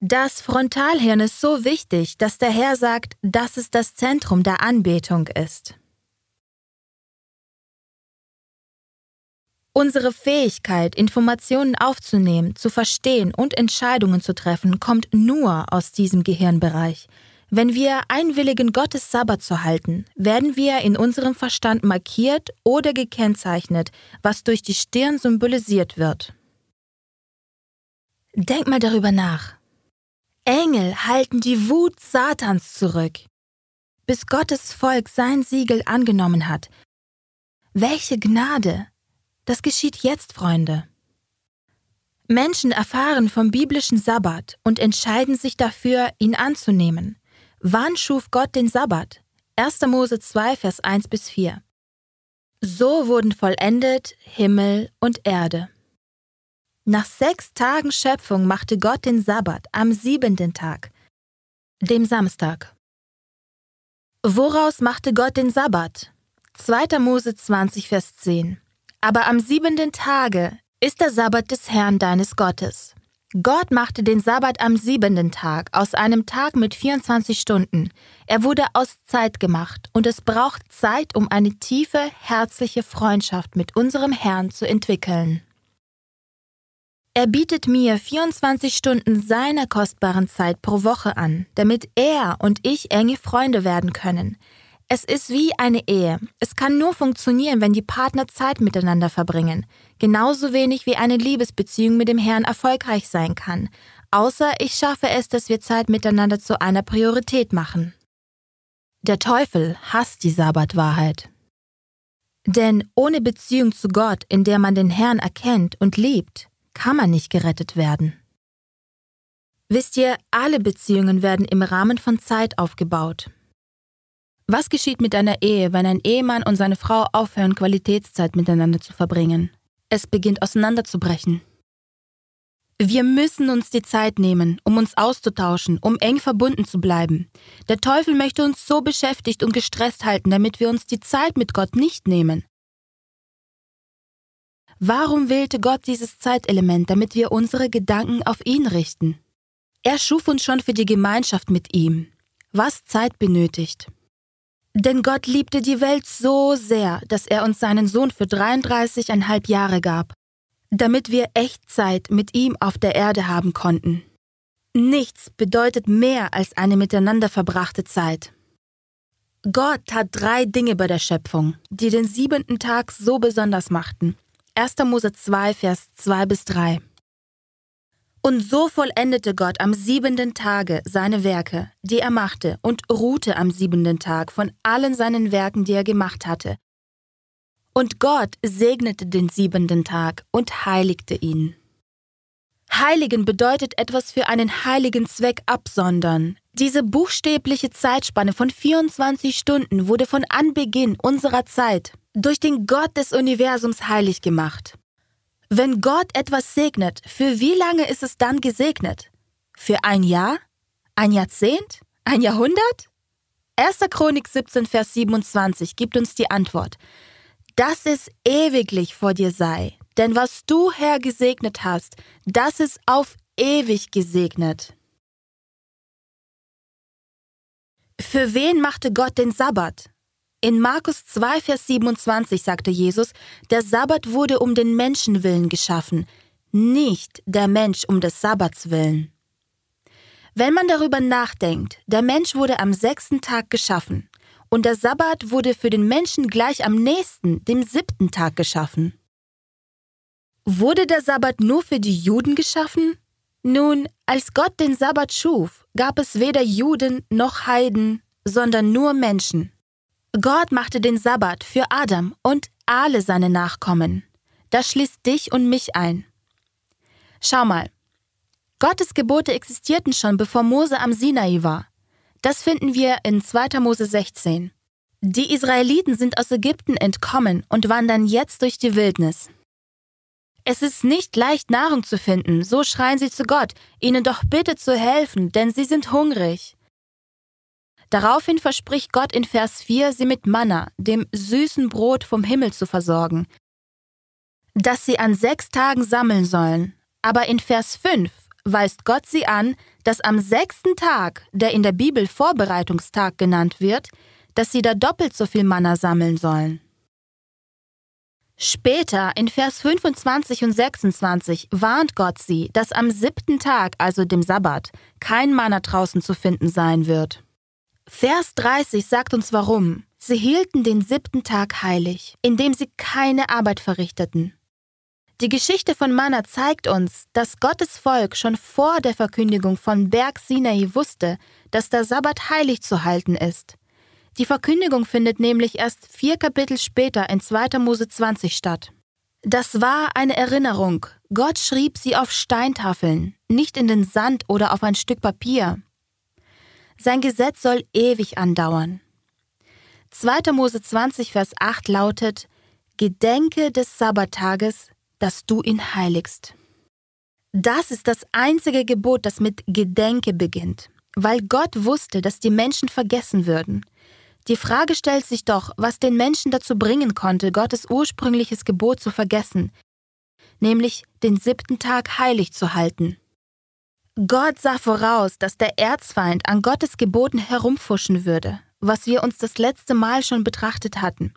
Das 0.00 0.40
Frontalhirn 0.40 1.18
ist 1.18 1.40
so 1.40 1.64
wichtig, 1.64 2.18
dass 2.18 2.38
der 2.38 2.50
Herr 2.50 2.76
sagt, 2.76 3.14
dass 3.22 3.56
es 3.56 3.70
das 3.70 3.94
Zentrum 3.96 4.44
der 4.44 4.62
Anbetung 4.62 5.26
ist. 5.26 5.74
Unsere 9.78 10.12
Fähigkeit, 10.12 10.96
Informationen 10.96 11.76
aufzunehmen, 11.76 12.56
zu 12.56 12.68
verstehen 12.68 13.32
und 13.32 13.56
Entscheidungen 13.56 14.20
zu 14.20 14.34
treffen, 14.34 14.80
kommt 14.80 15.06
nur 15.12 15.72
aus 15.72 15.92
diesem 15.92 16.24
Gehirnbereich. 16.24 17.06
Wenn 17.48 17.74
wir 17.74 18.00
einwilligen, 18.08 18.72
Gottes 18.72 19.12
Sabbat 19.12 19.40
zu 19.40 19.62
halten, 19.62 20.04
werden 20.16 20.56
wir 20.56 20.80
in 20.80 20.96
unserem 20.96 21.32
Verstand 21.36 21.84
markiert 21.84 22.50
oder 22.64 22.92
gekennzeichnet, 22.92 23.92
was 24.20 24.42
durch 24.42 24.62
die 24.62 24.74
Stirn 24.74 25.16
symbolisiert 25.18 25.96
wird. 25.96 26.34
Denk 28.34 28.66
mal 28.66 28.80
darüber 28.80 29.12
nach. 29.12 29.54
Engel 30.44 31.06
halten 31.06 31.38
die 31.38 31.68
Wut 31.70 32.00
Satans 32.00 32.74
zurück, 32.74 33.20
bis 34.06 34.26
Gottes 34.26 34.72
Volk 34.72 35.08
sein 35.08 35.44
Siegel 35.44 35.82
angenommen 35.86 36.48
hat. 36.48 36.68
Welche 37.74 38.18
Gnade! 38.18 38.88
Das 39.48 39.62
geschieht 39.62 39.96
jetzt, 40.02 40.34
Freunde. 40.34 40.86
Menschen 42.26 42.70
erfahren 42.70 43.30
vom 43.30 43.50
biblischen 43.50 43.96
Sabbat 43.96 44.58
und 44.62 44.78
entscheiden 44.78 45.38
sich 45.38 45.56
dafür, 45.56 46.10
ihn 46.18 46.34
anzunehmen. 46.34 47.16
Wann 47.58 47.96
schuf 47.96 48.30
Gott 48.30 48.54
den 48.54 48.68
Sabbat? 48.68 49.22
1. 49.56 49.80
Mose 49.86 50.18
2, 50.18 50.54
Vers 50.54 50.80
1 50.80 51.08
bis 51.08 51.30
4. 51.30 51.62
So 52.60 53.06
wurden 53.06 53.32
vollendet 53.32 54.14
Himmel 54.18 54.90
und 55.00 55.20
Erde. 55.24 55.70
Nach 56.84 57.06
sechs 57.06 57.54
Tagen 57.54 57.90
Schöpfung 57.90 58.44
machte 58.44 58.76
Gott 58.76 59.06
den 59.06 59.22
Sabbat 59.22 59.64
am 59.72 59.94
siebenten 59.94 60.52
Tag, 60.52 60.90
dem 61.80 62.04
Samstag. 62.04 62.76
Woraus 64.22 64.82
machte 64.82 65.14
Gott 65.14 65.38
den 65.38 65.48
Sabbat? 65.48 66.12
2. 66.52 66.98
Mose 66.98 67.34
20, 67.34 67.88
Vers 67.88 68.14
10. 68.16 68.60
Aber 69.00 69.28
am 69.28 69.38
siebenten 69.38 69.92
Tage 69.92 70.58
ist 70.80 71.00
der 71.00 71.10
Sabbat 71.10 71.50
des 71.52 71.70
Herrn 71.70 72.00
deines 72.00 72.34
Gottes. 72.34 72.96
Gott 73.42 73.70
machte 73.70 74.02
den 74.02 74.20
Sabbat 74.20 74.60
am 74.60 74.76
siebenten 74.76 75.30
Tag 75.30 75.68
aus 75.72 75.94
einem 75.94 76.26
Tag 76.26 76.56
mit 76.56 76.74
24 76.74 77.38
Stunden. 77.38 77.90
Er 78.26 78.42
wurde 78.42 78.64
aus 78.72 79.04
Zeit 79.04 79.38
gemacht 79.38 79.88
und 79.92 80.06
es 80.06 80.20
braucht 80.20 80.72
Zeit, 80.72 81.14
um 81.14 81.30
eine 81.30 81.50
tiefe, 81.60 82.10
herzliche 82.20 82.82
Freundschaft 82.82 83.54
mit 83.54 83.76
unserem 83.76 84.12
Herrn 84.12 84.50
zu 84.50 84.66
entwickeln. 84.66 85.42
Er 87.14 87.26
bietet 87.26 87.68
mir 87.68 87.98
24 87.98 88.76
Stunden 88.76 89.22
seiner 89.22 89.66
kostbaren 89.66 90.28
Zeit 90.28 90.60
pro 90.62 90.82
Woche 90.82 91.16
an, 91.16 91.46
damit 91.54 91.88
er 91.94 92.36
und 92.40 92.60
ich 92.62 92.90
enge 92.90 93.16
Freunde 93.16 93.62
werden 93.62 93.92
können. 93.92 94.38
Es 94.90 95.04
ist 95.04 95.28
wie 95.28 95.52
eine 95.58 95.86
Ehe. 95.86 96.18
Es 96.40 96.56
kann 96.56 96.78
nur 96.78 96.94
funktionieren, 96.94 97.60
wenn 97.60 97.74
die 97.74 97.82
Partner 97.82 98.26
Zeit 98.26 98.62
miteinander 98.62 99.10
verbringen. 99.10 99.66
Genauso 99.98 100.54
wenig 100.54 100.86
wie 100.86 100.96
eine 100.96 101.18
Liebesbeziehung 101.18 101.98
mit 101.98 102.08
dem 102.08 102.16
Herrn 102.16 102.44
erfolgreich 102.44 103.06
sein 103.06 103.34
kann. 103.34 103.68
Außer 104.10 104.52
ich 104.60 104.74
schaffe 104.74 105.10
es, 105.10 105.28
dass 105.28 105.50
wir 105.50 105.60
Zeit 105.60 105.90
miteinander 105.90 106.38
zu 106.38 106.60
einer 106.62 106.82
Priorität 106.82 107.52
machen. 107.52 107.92
Der 109.02 109.18
Teufel 109.18 109.76
hasst 109.82 110.24
die 110.24 110.30
Sabbatwahrheit. 110.30 111.28
Denn 112.46 112.88
ohne 112.94 113.20
Beziehung 113.20 113.72
zu 113.72 113.88
Gott, 113.88 114.24
in 114.30 114.42
der 114.42 114.58
man 114.58 114.74
den 114.74 114.88
Herrn 114.88 115.18
erkennt 115.18 115.78
und 115.80 115.98
liebt, 115.98 116.48
kann 116.72 116.96
man 116.96 117.10
nicht 117.10 117.28
gerettet 117.30 117.76
werden. 117.76 118.14
Wisst 119.68 119.98
ihr, 119.98 120.16
alle 120.30 120.60
Beziehungen 120.60 121.20
werden 121.20 121.44
im 121.44 121.60
Rahmen 121.60 121.98
von 121.98 122.18
Zeit 122.18 122.58
aufgebaut. 122.58 123.30
Was 124.50 124.70
geschieht 124.70 125.02
mit 125.02 125.14
einer 125.14 125.42
Ehe, 125.42 125.74
wenn 125.74 125.84
ein 125.84 126.00
Ehemann 126.02 126.42
und 126.42 126.56
seine 126.56 126.76
Frau 126.76 127.04
aufhören, 127.12 127.54
Qualitätszeit 127.54 128.34
miteinander 128.34 128.80
zu 128.80 128.94
verbringen? 128.94 129.50
Es 129.90 130.06
beginnt 130.06 130.40
auseinanderzubrechen. 130.40 131.42
Wir 132.80 133.04
müssen 133.04 133.50
uns 133.50 133.68
die 133.68 133.82
Zeit 133.82 134.18
nehmen, 134.18 134.58
um 134.64 134.78
uns 134.78 134.96
auszutauschen, 134.96 135.78
um 135.82 135.98
eng 135.98 136.18
verbunden 136.18 136.64
zu 136.64 136.80
bleiben. 136.80 137.28
Der 137.68 137.76
Teufel 137.76 138.14
möchte 138.14 138.42
uns 138.42 138.66
so 138.66 138.80
beschäftigt 138.80 139.42
und 139.42 139.52
gestresst 139.52 140.06
halten, 140.06 140.30
damit 140.30 140.60
wir 140.60 140.70
uns 140.70 140.86
die 140.86 141.00
Zeit 141.00 141.36
mit 141.36 141.52
Gott 141.52 141.76
nicht 141.76 142.08
nehmen. 142.08 142.44
Warum 144.78 145.28
wählte 145.28 145.60
Gott 145.60 145.86
dieses 145.86 146.18
Zeitelement, 146.18 146.88
damit 146.88 147.14
wir 147.14 147.32
unsere 147.32 147.68
Gedanken 147.68 148.22
auf 148.22 148.38
ihn 148.46 148.66
richten? 148.66 149.18
Er 149.82 149.98
schuf 149.98 150.26
uns 150.26 150.42
schon 150.42 150.60
für 150.60 150.72
die 150.72 150.86
Gemeinschaft 150.86 151.50
mit 151.50 151.74
ihm. 151.74 152.06
Was 152.52 152.86
Zeit 152.86 153.18
benötigt. 153.18 153.88
Denn 154.80 155.02
Gott 155.02 155.26
liebte 155.26 155.60
die 155.60 155.80
Welt 155.80 156.06
so 156.06 156.54
sehr, 156.54 157.02
dass 157.08 157.26
er 157.26 157.42
uns 157.42 157.58
seinen 157.58 157.88
Sohn 157.88 158.12
für 158.12 158.24
33,5 158.24 159.50
Jahre 159.50 159.80
gab, 159.80 160.12
damit 160.70 161.10
wir 161.10 161.26
Echtzeit 161.34 162.10
mit 162.10 162.32
ihm 162.36 162.56
auf 162.60 162.78
der 162.78 162.94
Erde 162.94 163.26
haben 163.26 163.52
konnten. 163.52 164.04
Nichts 164.76 165.30
bedeutet 165.30 165.88
mehr 165.88 166.32
als 166.32 166.56
eine 166.56 166.76
miteinander 166.76 167.28
verbrachte 167.28 167.82
Zeit. 167.82 168.32
Gott 169.50 169.80
tat 169.86 170.08
drei 170.12 170.44
Dinge 170.44 170.76
bei 170.76 170.86
der 170.86 171.00
Schöpfung, 171.00 171.56
die 171.70 171.90
den 171.90 172.06
siebenten 172.06 172.60
Tag 172.60 172.92
so 172.92 173.18
besonders 173.18 173.70
machten. 173.70 174.16
1. 174.54 174.74
Mose 174.84 175.10
2, 175.10 175.54
Vers 175.54 175.92
2 175.96 176.26
bis 176.26 176.44
3. 176.44 176.80
Und 178.28 178.40
so 178.40 178.68
vollendete 178.68 179.34
Gott 179.34 179.58
am 179.58 179.72
siebenten 179.72 180.34
Tage 180.34 180.82
seine 180.84 181.24
Werke, 181.24 181.72
die 181.80 182.00
er 182.00 182.10
machte, 182.10 182.58
und 182.60 182.82
ruhte 182.92 183.38
am 183.38 183.50
siebenten 183.50 184.00
Tag 184.00 184.32
von 184.32 184.52
allen 184.62 184.94
seinen 184.94 185.32
Werken, 185.32 185.64
die 185.64 185.72
er 185.72 185.82
gemacht 185.82 186.26
hatte. 186.26 186.58
Und 187.72 188.00
Gott 188.00 188.34
segnete 188.44 189.06
den 189.06 189.30
siebenten 189.30 189.82
Tag 189.82 190.26
und 190.30 190.66
heiligte 190.66 191.14
ihn. 191.14 191.56
Heiligen 192.70 193.24
bedeutet 193.24 193.78
etwas 193.78 194.12
für 194.12 194.28
einen 194.28 194.66
heiligen 194.66 195.06
Zweck 195.06 195.40
absondern. 195.46 196.36
Diese 196.52 196.82
buchstäbliche 196.82 197.70
Zeitspanne 197.70 198.34
von 198.34 198.50
24 198.50 199.38
Stunden 199.38 199.88
wurde 199.88 200.04
von 200.04 200.26
Anbeginn 200.28 200.98
unserer 201.00 201.46
Zeit 201.46 201.92
durch 202.12 202.38
den 202.38 202.66
Gott 202.66 202.94
des 202.94 203.14
Universums 203.14 203.88
heilig 203.88 204.20
gemacht. 204.20 204.74
Wenn 205.50 205.80
Gott 205.80 206.10
etwas 206.14 206.54
segnet, 206.54 207.00
für 207.06 207.40
wie 207.40 207.54
lange 207.54 207.88
ist 207.88 208.02
es 208.02 208.18
dann 208.18 208.40
gesegnet? 208.40 209.10
Für 209.56 209.82
ein 209.82 210.02
Jahr? 210.02 210.38
Ein 210.94 211.10
Jahrzehnt? 211.10 211.80
Ein 212.04 212.20
Jahrhundert? 212.20 212.90
1. 213.56 213.78
Chronik 213.90 214.28
17, 214.28 214.66
Vers 214.66 214.92
27 214.92 215.74
gibt 215.74 215.96
uns 215.96 216.14
die 216.14 216.30
Antwort. 216.30 216.76
Dass 217.56 217.86
es 217.86 218.10
ewiglich 218.26 218.94
vor 218.94 219.14
dir 219.14 219.30
sei, 219.30 219.78
denn 219.96 220.14
was 220.14 220.42
du, 220.44 220.70
Herr, 220.70 220.98
gesegnet 220.98 221.64
hast, 221.64 221.96
das 222.26 222.60
ist 222.60 222.78
auf 222.84 223.16
ewig 223.38 223.90
gesegnet. 223.90 224.76
Für 228.00 228.34
wen 228.34 228.60
machte 228.60 228.92
Gott 228.92 229.16
den 229.16 229.32
Sabbat? 229.32 229.90
In 230.40 230.60
Markus 230.60 231.04
2, 231.04 231.40
Vers 231.40 231.66
27 231.66 232.40
sagte 232.40 232.70
Jesus, 232.70 233.10
der 233.50 233.62
Sabbat 233.62 234.12
wurde 234.12 234.38
um 234.38 234.54
den 234.54 234.76
Menschen 234.76 235.24
willen 235.24 235.48
geschaffen, 235.48 236.06
nicht 236.52 237.24
der 237.26 237.48
Mensch 237.48 237.84
um 237.88 238.00
des 238.00 238.20
Sabbats 238.20 238.70
willen. 238.70 239.10
Wenn 240.36 240.54
man 240.54 240.68
darüber 240.68 241.00
nachdenkt, 241.00 241.80
der 241.88 242.02
Mensch 242.02 242.36
wurde 242.36 242.60
am 242.60 242.72
sechsten 242.72 243.20
Tag 243.20 243.50
geschaffen 243.50 244.08
und 244.48 244.64
der 244.64 244.76
Sabbat 244.76 245.32
wurde 245.32 245.54
für 245.54 245.70
den 245.70 245.88
Menschen 245.88 246.28
gleich 246.28 246.64
am 246.64 246.76
nächsten, 246.76 247.44
dem 247.44 247.64
siebten 247.64 248.12
Tag 248.12 248.36
geschaffen. 248.36 248.96
Wurde 250.44 250.86
der 250.86 251.02
Sabbat 251.02 251.40
nur 251.40 251.64
für 251.64 251.80
die 251.80 251.98
Juden 251.98 252.36
geschaffen? 252.36 252.96
Nun, 253.42 253.88
als 254.06 254.34
Gott 254.34 254.60
den 254.60 254.76
Sabbat 254.76 255.12
schuf, 255.12 255.66
gab 255.76 255.98
es 255.98 256.20
weder 256.20 256.42
Juden 256.42 257.04
noch 257.10 257.48
Heiden, 257.48 258.02
sondern 258.24 258.70
nur 258.70 258.94
Menschen. 258.94 259.52
Gott 260.12 260.52
machte 260.52 260.80
den 260.80 260.96
Sabbat 260.96 261.44
für 261.44 261.64
Adam 261.70 262.14
und 262.22 262.48
alle 262.66 263.02
seine 263.02 263.28
Nachkommen. 263.28 264.04
Das 264.50 264.70
schließt 264.70 265.04
dich 265.04 265.32
und 265.32 265.48
mich 265.48 265.76
ein. 265.76 266.04
Schau 267.20 267.44
mal. 267.44 267.70
Gottes 268.58 268.94
Gebote 268.94 269.32
existierten 269.32 269.92
schon, 269.92 270.16
bevor 270.16 270.42
Mose 270.42 270.80
am 270.80 270.92
Sinai 270.92 271.42
war. 271.42 271.66
Das 272.22 272.42
finden 272.42 272.74
wir 272.74 272.98
in 273.04 273.22
2. 273.22 273.60
Mose 273.60 273.86
16. 273.86 274.50
Die 275.00 275.32
Israeliten 275.32 275.96
sind 275.96 276.18
aus 276.18 276.30
Ägypten 276.32 276.76
entkommen 276.76 277.44
und 277.48 277.68
wandern 277.68 278.04
jetzt 278.04 278.42
durch 278.42 278.58
die 278.58 278.74
Wildnis. 278.74 279.28
Es 280.42 280.62
ist 280.62 280.82
nicht 280.82 281.14
leicht, 281.14 281.50
Nahrung 281.50 281.84
zu 281.84 281.98
finden, 281.98 282.42
so 282.42 282.64
schreien 282.64 282.98
sie 282.98 283.10
zu 283.10 283.24
Gott, 283.24 283.52
ihnen 283.80 284.02
doch 284.02 284.24
bitte 284.24 284.56
zu 284.56 284.76
helfen, 284.76 285.30
denn 285.30 285.52
sie 285.52 285.64
sind 285.64 285.92
hungrig. 285.92 286.56
Daraufhin 287.90 288.38
verspricht 288.38 288.92
Gott 288.92 289.12
in 289.12 289.24
Vers 289.24 289.62
4, 289.62 289.92
sie 289.92 290.06
mit 290.06 290.26
Manna, 290.26 290.68
dem 290.76 291.06
süßen 291.12 291.68
Brot 291.68 292.04
vom 292.04 292.22
Himmel 292.22 292.52
zu 292.52 292.66
versorgen, 292.66 293.26
das 294.54 294.84
sie 294.84 294.98
an 294.98 295.14
sechs 295.14 295.48
Tagen 295.48 295.84
sammeln 295.84 296.24
sollen. 296.24 296.74
Aber 297.02 297.28
in 297.28 297.38
Vers 297.38 297.76
5 297.76 298.10
weist 298.44 298.84
Gott 298.84 299.06
sie 299.06 299.26
an, 299.26 299.56
dass 299.84 300.00
am 300.00 300.18
sechsten 300.18 300.76
Tag, 300.76 301.26
der 301.32 301.52
in 301.52 301.62
der 301.62 301.72
Bibel 301.72 302.06
Vorbereitungstag 302.06 303.16
genannt 303.16 303.60
wird, 303.60 303.88
dass 304.34 304.52
sie 304.52 304.62
da 304.62 304.74
doppelt 304.74 305.16
so 305.16 305.26
viel 305.26 305.44
Manna 305.44 305.76
sammeln 305.76 306.16
sollen. 306.16 306.60
Später 308.36 309.12
in 309.16 309.26
Vers 309.28 309.60
25 309.62 310.44
und 310.44 310.52
26 310.52 311.48
warnt 311.50 311.96
Gott 311.96 312.18
sie, 312.18 312.50
dass 312.52 312.70
am 312.70 312.90
siebten 312.92 313.40
Tag, 313.40 313.74
also 313.78 314.04
dem 314.04 314.22
Sabbat, 314.22 314.70
kein 315.00 315.34
Manna 315.34 315.58
draußen 315.58 316.02
zu 316.02 316.14
finden 316.14 316.48
sein 316.48 316.86
wird. 316.86 317.24
Vers 317.88 318.34
30 318.34 318.86
sagt 318.86 319.14
uns 319.14 319.32
warum. 319.32 319.84
Sie 319.96 320.16
hielten 320.16 320.62
den 320.62 320.82
siebten 320.82 321.24
Tag 321.24 321.62
heilig, 321.62 322.14
indem 322.22 322.54
sie 322.54 322.70
keine 322.76 323.30
Arbeit 323.30 323.60
verrichteten. 323.60 324.34
Die 325.20 325.28
Geschichte 325.28 325.74
von 325.74 325.92
Manna 325.92 326.22
zeigt 326.22 326.68
uns, 326.68 327.04
dass 327.12 327.40
Gottes 327.40 327.76
Volk 327.76 328.14
schon 328.16 328.36
vor 328.36 328.80
der 328.80 328.94
Verkündigung 328.94 329.56
von 329.56 329.90
Berg 329.90 330.20
Sinai 330.20 330.68
wusste, 330.74 331.18
dass 331.50 331.70
der 331.70 331.84
Sabbat 331.84 332.30
heilig 332.30 332.62
zu 332.62 332.84
halten 332.84 333.16
ist. 333.16 333.54
Die 334.18 334.26
Verkündigung 334.26 334.84
findet 334.84 335.18
nämlich 335.18 335.58
erst 335.58 335.88
vier 335.90 336.18
Kapitel 336.18 336.58
später 336.58 337.10
in 337.10 337.20
2. 337.20 337.58
Mose 337.58 337.88
20 337.88 338.36
statt. 338.36 338.70
Das 339.22 339.60
war 339.60 339.96
eine 339.96 340.16
Erinnerung. 340.16 340.86
Gott 341.12 341.38
schrieb 341.38 341.78
sie 341.78 341.96
auf 341.96 342.12
Steintafeln, 342.12 343.16
nicht 343.28 343.56
in 343.56 343.66
den 343.66 343.82
Sand 343.82 344.22
oder 344.28 344.52
auf 344.52 344.62
ein 344.62 344.76
Stück 344.76 345.00
Papier. 345.00 345.60
Sein 346.80 347.00
Gesetz 347.00 347.42
soll 347.42 347.64
ewig 347.72 348.18
andauern. 348.18 348.80
2. 349.90 350.32
Mose 350.32 350.60
20, 350.60 351.10
Vers 351.10 351.30
8 351.40 351.68
lautet: 351.68 352.28
Gedenke 352.76 353.50
des 353.50 353.78
Sabbattages, 353.78 354.68
dass 355.00 355.26
du 355.26 355.42
ihn 355.42 355.74
heiligst. 355.74 356.34
Das 357.32 357.72
ist 357.72 357.88
das 357.88 358.06
einzige 358.12 358.64
Gebot, 358.64 359.04
das 359.04 359.18
mit 359.18 359.42
Gedenke 359.46 360.12
beginnt, 360.12 360.70
weil 360.94 361.20
Gott 361.20 361.64
wusste, 361.64 362.00
dass 362.00 362.20
die 362.20 362.30
Menschen 362.30 362.68
vergessen 362.68 363.26
würden. 363.26 363.66
Die 364.28 364.36
Frage 364.36 364.74
stellt 364.74 365.04
sich 365.04 365.24
doch, 365.24 365.50
was 365.56 365.78
den 365.80 365.96
Menschen 365.96 366.30
dazu 366.30 366.56
bringen 366.56 366.94
konnte, 366.94 367.32
Gottes 367.32 367.66
ursprüngliches 367.68 368.44
Gebot 368.44 368.78
zu 368.78 368.90
vergessen, 368.90 369.52
nämlich 370.38 370.84
den 371.02 371.16
siebten 371.16 371.58
Tag 371.58 371.98
heilig 371.98 372.32
zu 372.32 372.54
halten. 372.54 372.98
Gott 374.06 374.38
sah 374.38 374.58
voraus, 374.58 375.18
dass 375.18 375.38
der 375.38 375.58
Erzfeind 375.58 376.28
an 376.28 376.40
Gottes 376.40 376.76
Geboten 376.76 377.18
herumfuschen 377.18 378.04
würde, 378.04 378.38
was 378.60 378.86
wir 378.86 379.02
uns 379.02 379.18
das 379.18 379.38
letzte 379.38 379.74
Mal 379.74 380.04
schon 380.04 380.22
betrachtet 380.22 380.80
hatten. 380.80 381.12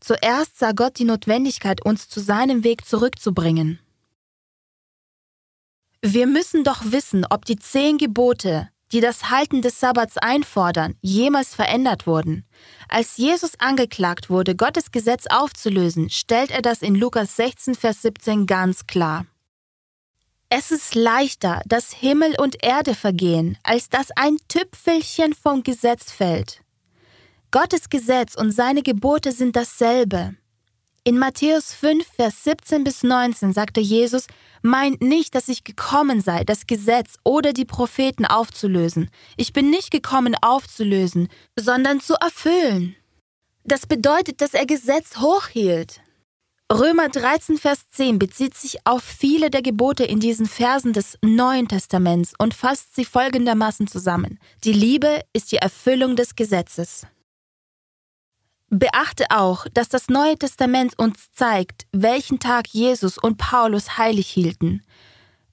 Zuerst 0.00 0.58
sah 0.58 0.72
Gott 0.72 0.98
die 0.98 1.04
Notwendigkeit, 1.04 1.84
uns 1.84 2.08
zu 2.08 2.18
seinem 2.18 2.64
Weg 2.64 2.86
zurückzubringen. 2.86 3.78
Wir 6.02 6.26
müssen 6.26 6.64
doch 6.64 6.82
wissen, 6.86 7.24
ob 7.30 7.44
die 7.44 7.56
zehn 7.56 7.98
Gebote, 7.98 8.68
die 8.90 9.00
das 9.00 9.30
Halten 9.30 9.62
des 9.62 9.78
Sabbats 9.78 10.18
einfordern, 10.18 10.96
jemals 11.00 11.54
verändert 11.54 12.08
wurden. 12.08 12.44
Als 12.88 13.16
Jesus 13.16 13.52
angeklagt 13.60 14.28
wurde, 14.28 14.56
Gottes 14.56 14.90
Gesetz 14.90 15.26
aufzulösen, 15.30 16.10
stellt 16.10 16.50
er 16.50 16.62
das 16.62 16.82
in 16.82 16.96
Lukas 16.96 17.36
16, 17.36 17.76
Vers 17.76 18.02
17 18.02 18.46
ganz 18.46 18.88
klar. 18.88 19.24
Es 20.56 20.70
ist 20.70 20.94
leichter, 20.94 21.62
dass 21.66 21.90
Himmel 21.90 22.36
und 22.38 22.62
Erde 22.62 22.94
vergehen, 22.94 23.58
als 23.64 23.88
dass 23.88 24.12
ein 24.12 24.36
Tüpfelchen 24.46 25.34
vom 25.34 25.64
Gesetz 25.64 26.12
fällt. 26.12 26.60
Gottes 27.50 27.90
Gesetz 27.90 28.36
und 28.36 28.52
seine 28.52 28.82
Gebote 28.84 29.32
sind 29.32 29.56
dasselbe. 29.56 30.36
In 31.02 31.18
Matthäus 31.18 31.74
5, 31.74 32.06
Vers 32.06 32.44
17 32.44 32.84
bis 32.84 33.02
19 33.02 33.52
sagte 33.52 33.80
Jesus, 33.80 34.28
meint 34.62 35.02
nicht, 35.02 35.34
dass 35.34 35.48
ich 35.48 35.64
gekommen 35.64 36.20
sei, 36.20 36.44
das 36.44 36.68
Gesetz 36.68 37.16
oder 37.24 37.52
die 37.52 37.64
Propheten 37.64 38.24
aufzulösen. 38.24 39.10
Ich 39.36 39.52
bin 39.52 39.70
nicht 39.70 39.90
gekommen 39.90 40.36
aufzulösen, 40.40 41.30
sondern 41.58 41.98
zu 41.98 42.14
erfüllen. 42.14 42.94
Das 43.64 43.88
bedeutet, 43.88 44.40
dass 44.40 44.54
er 44.54 44.66
Gesetz 44.66 45.16
hochhielt. 45.16 46.03
Römer 46.72 47.10
13, 47.10 47.58
Vers 47.58 47.90
10 47.90 48.18
bezieht 48.18 48.54
sich 48.54 48.86
auf 48.86 49.04
viele 49.04 49.50
der 49.50 49.60
Gebote 49.60 50.04
in 50.04 50.18
diesen 50.18 50.46
Versen 50.46 50.94
des 50.94 51.18
Neuen 51.22 51.68
Testaments 51.68 52.32
und 52.38 52.54
fasst 52.54 52.94
sie 52.96 53.04
folgendermaßen 53.04 53.86
zusammen. 53.86 54.38
Die 54.64 54.72
Liebe 54.72 55.20
ist 55.34 55.52
die 55.52 55.58
Erfüllung 55.58 56.16
des 56.16 56.36
Gesetzes. 56.36 57.06
Beachte 58.70 59.26
auch, 59.28 59.66
dass 59.74 59.90
das 59.90 60.08
Neue 60.08 60.38
Testament 60.38 60.98
uns 60.98 61.30
zeigt, 61.32 61.86
welchen 61.92 62.40
Tag 62.40 62.66
Jesus 62.68 63.18
und 63.18 63.36
Paulus 63.36 63.98
heilig 63.98 64.28
hielten. 64.28 64.82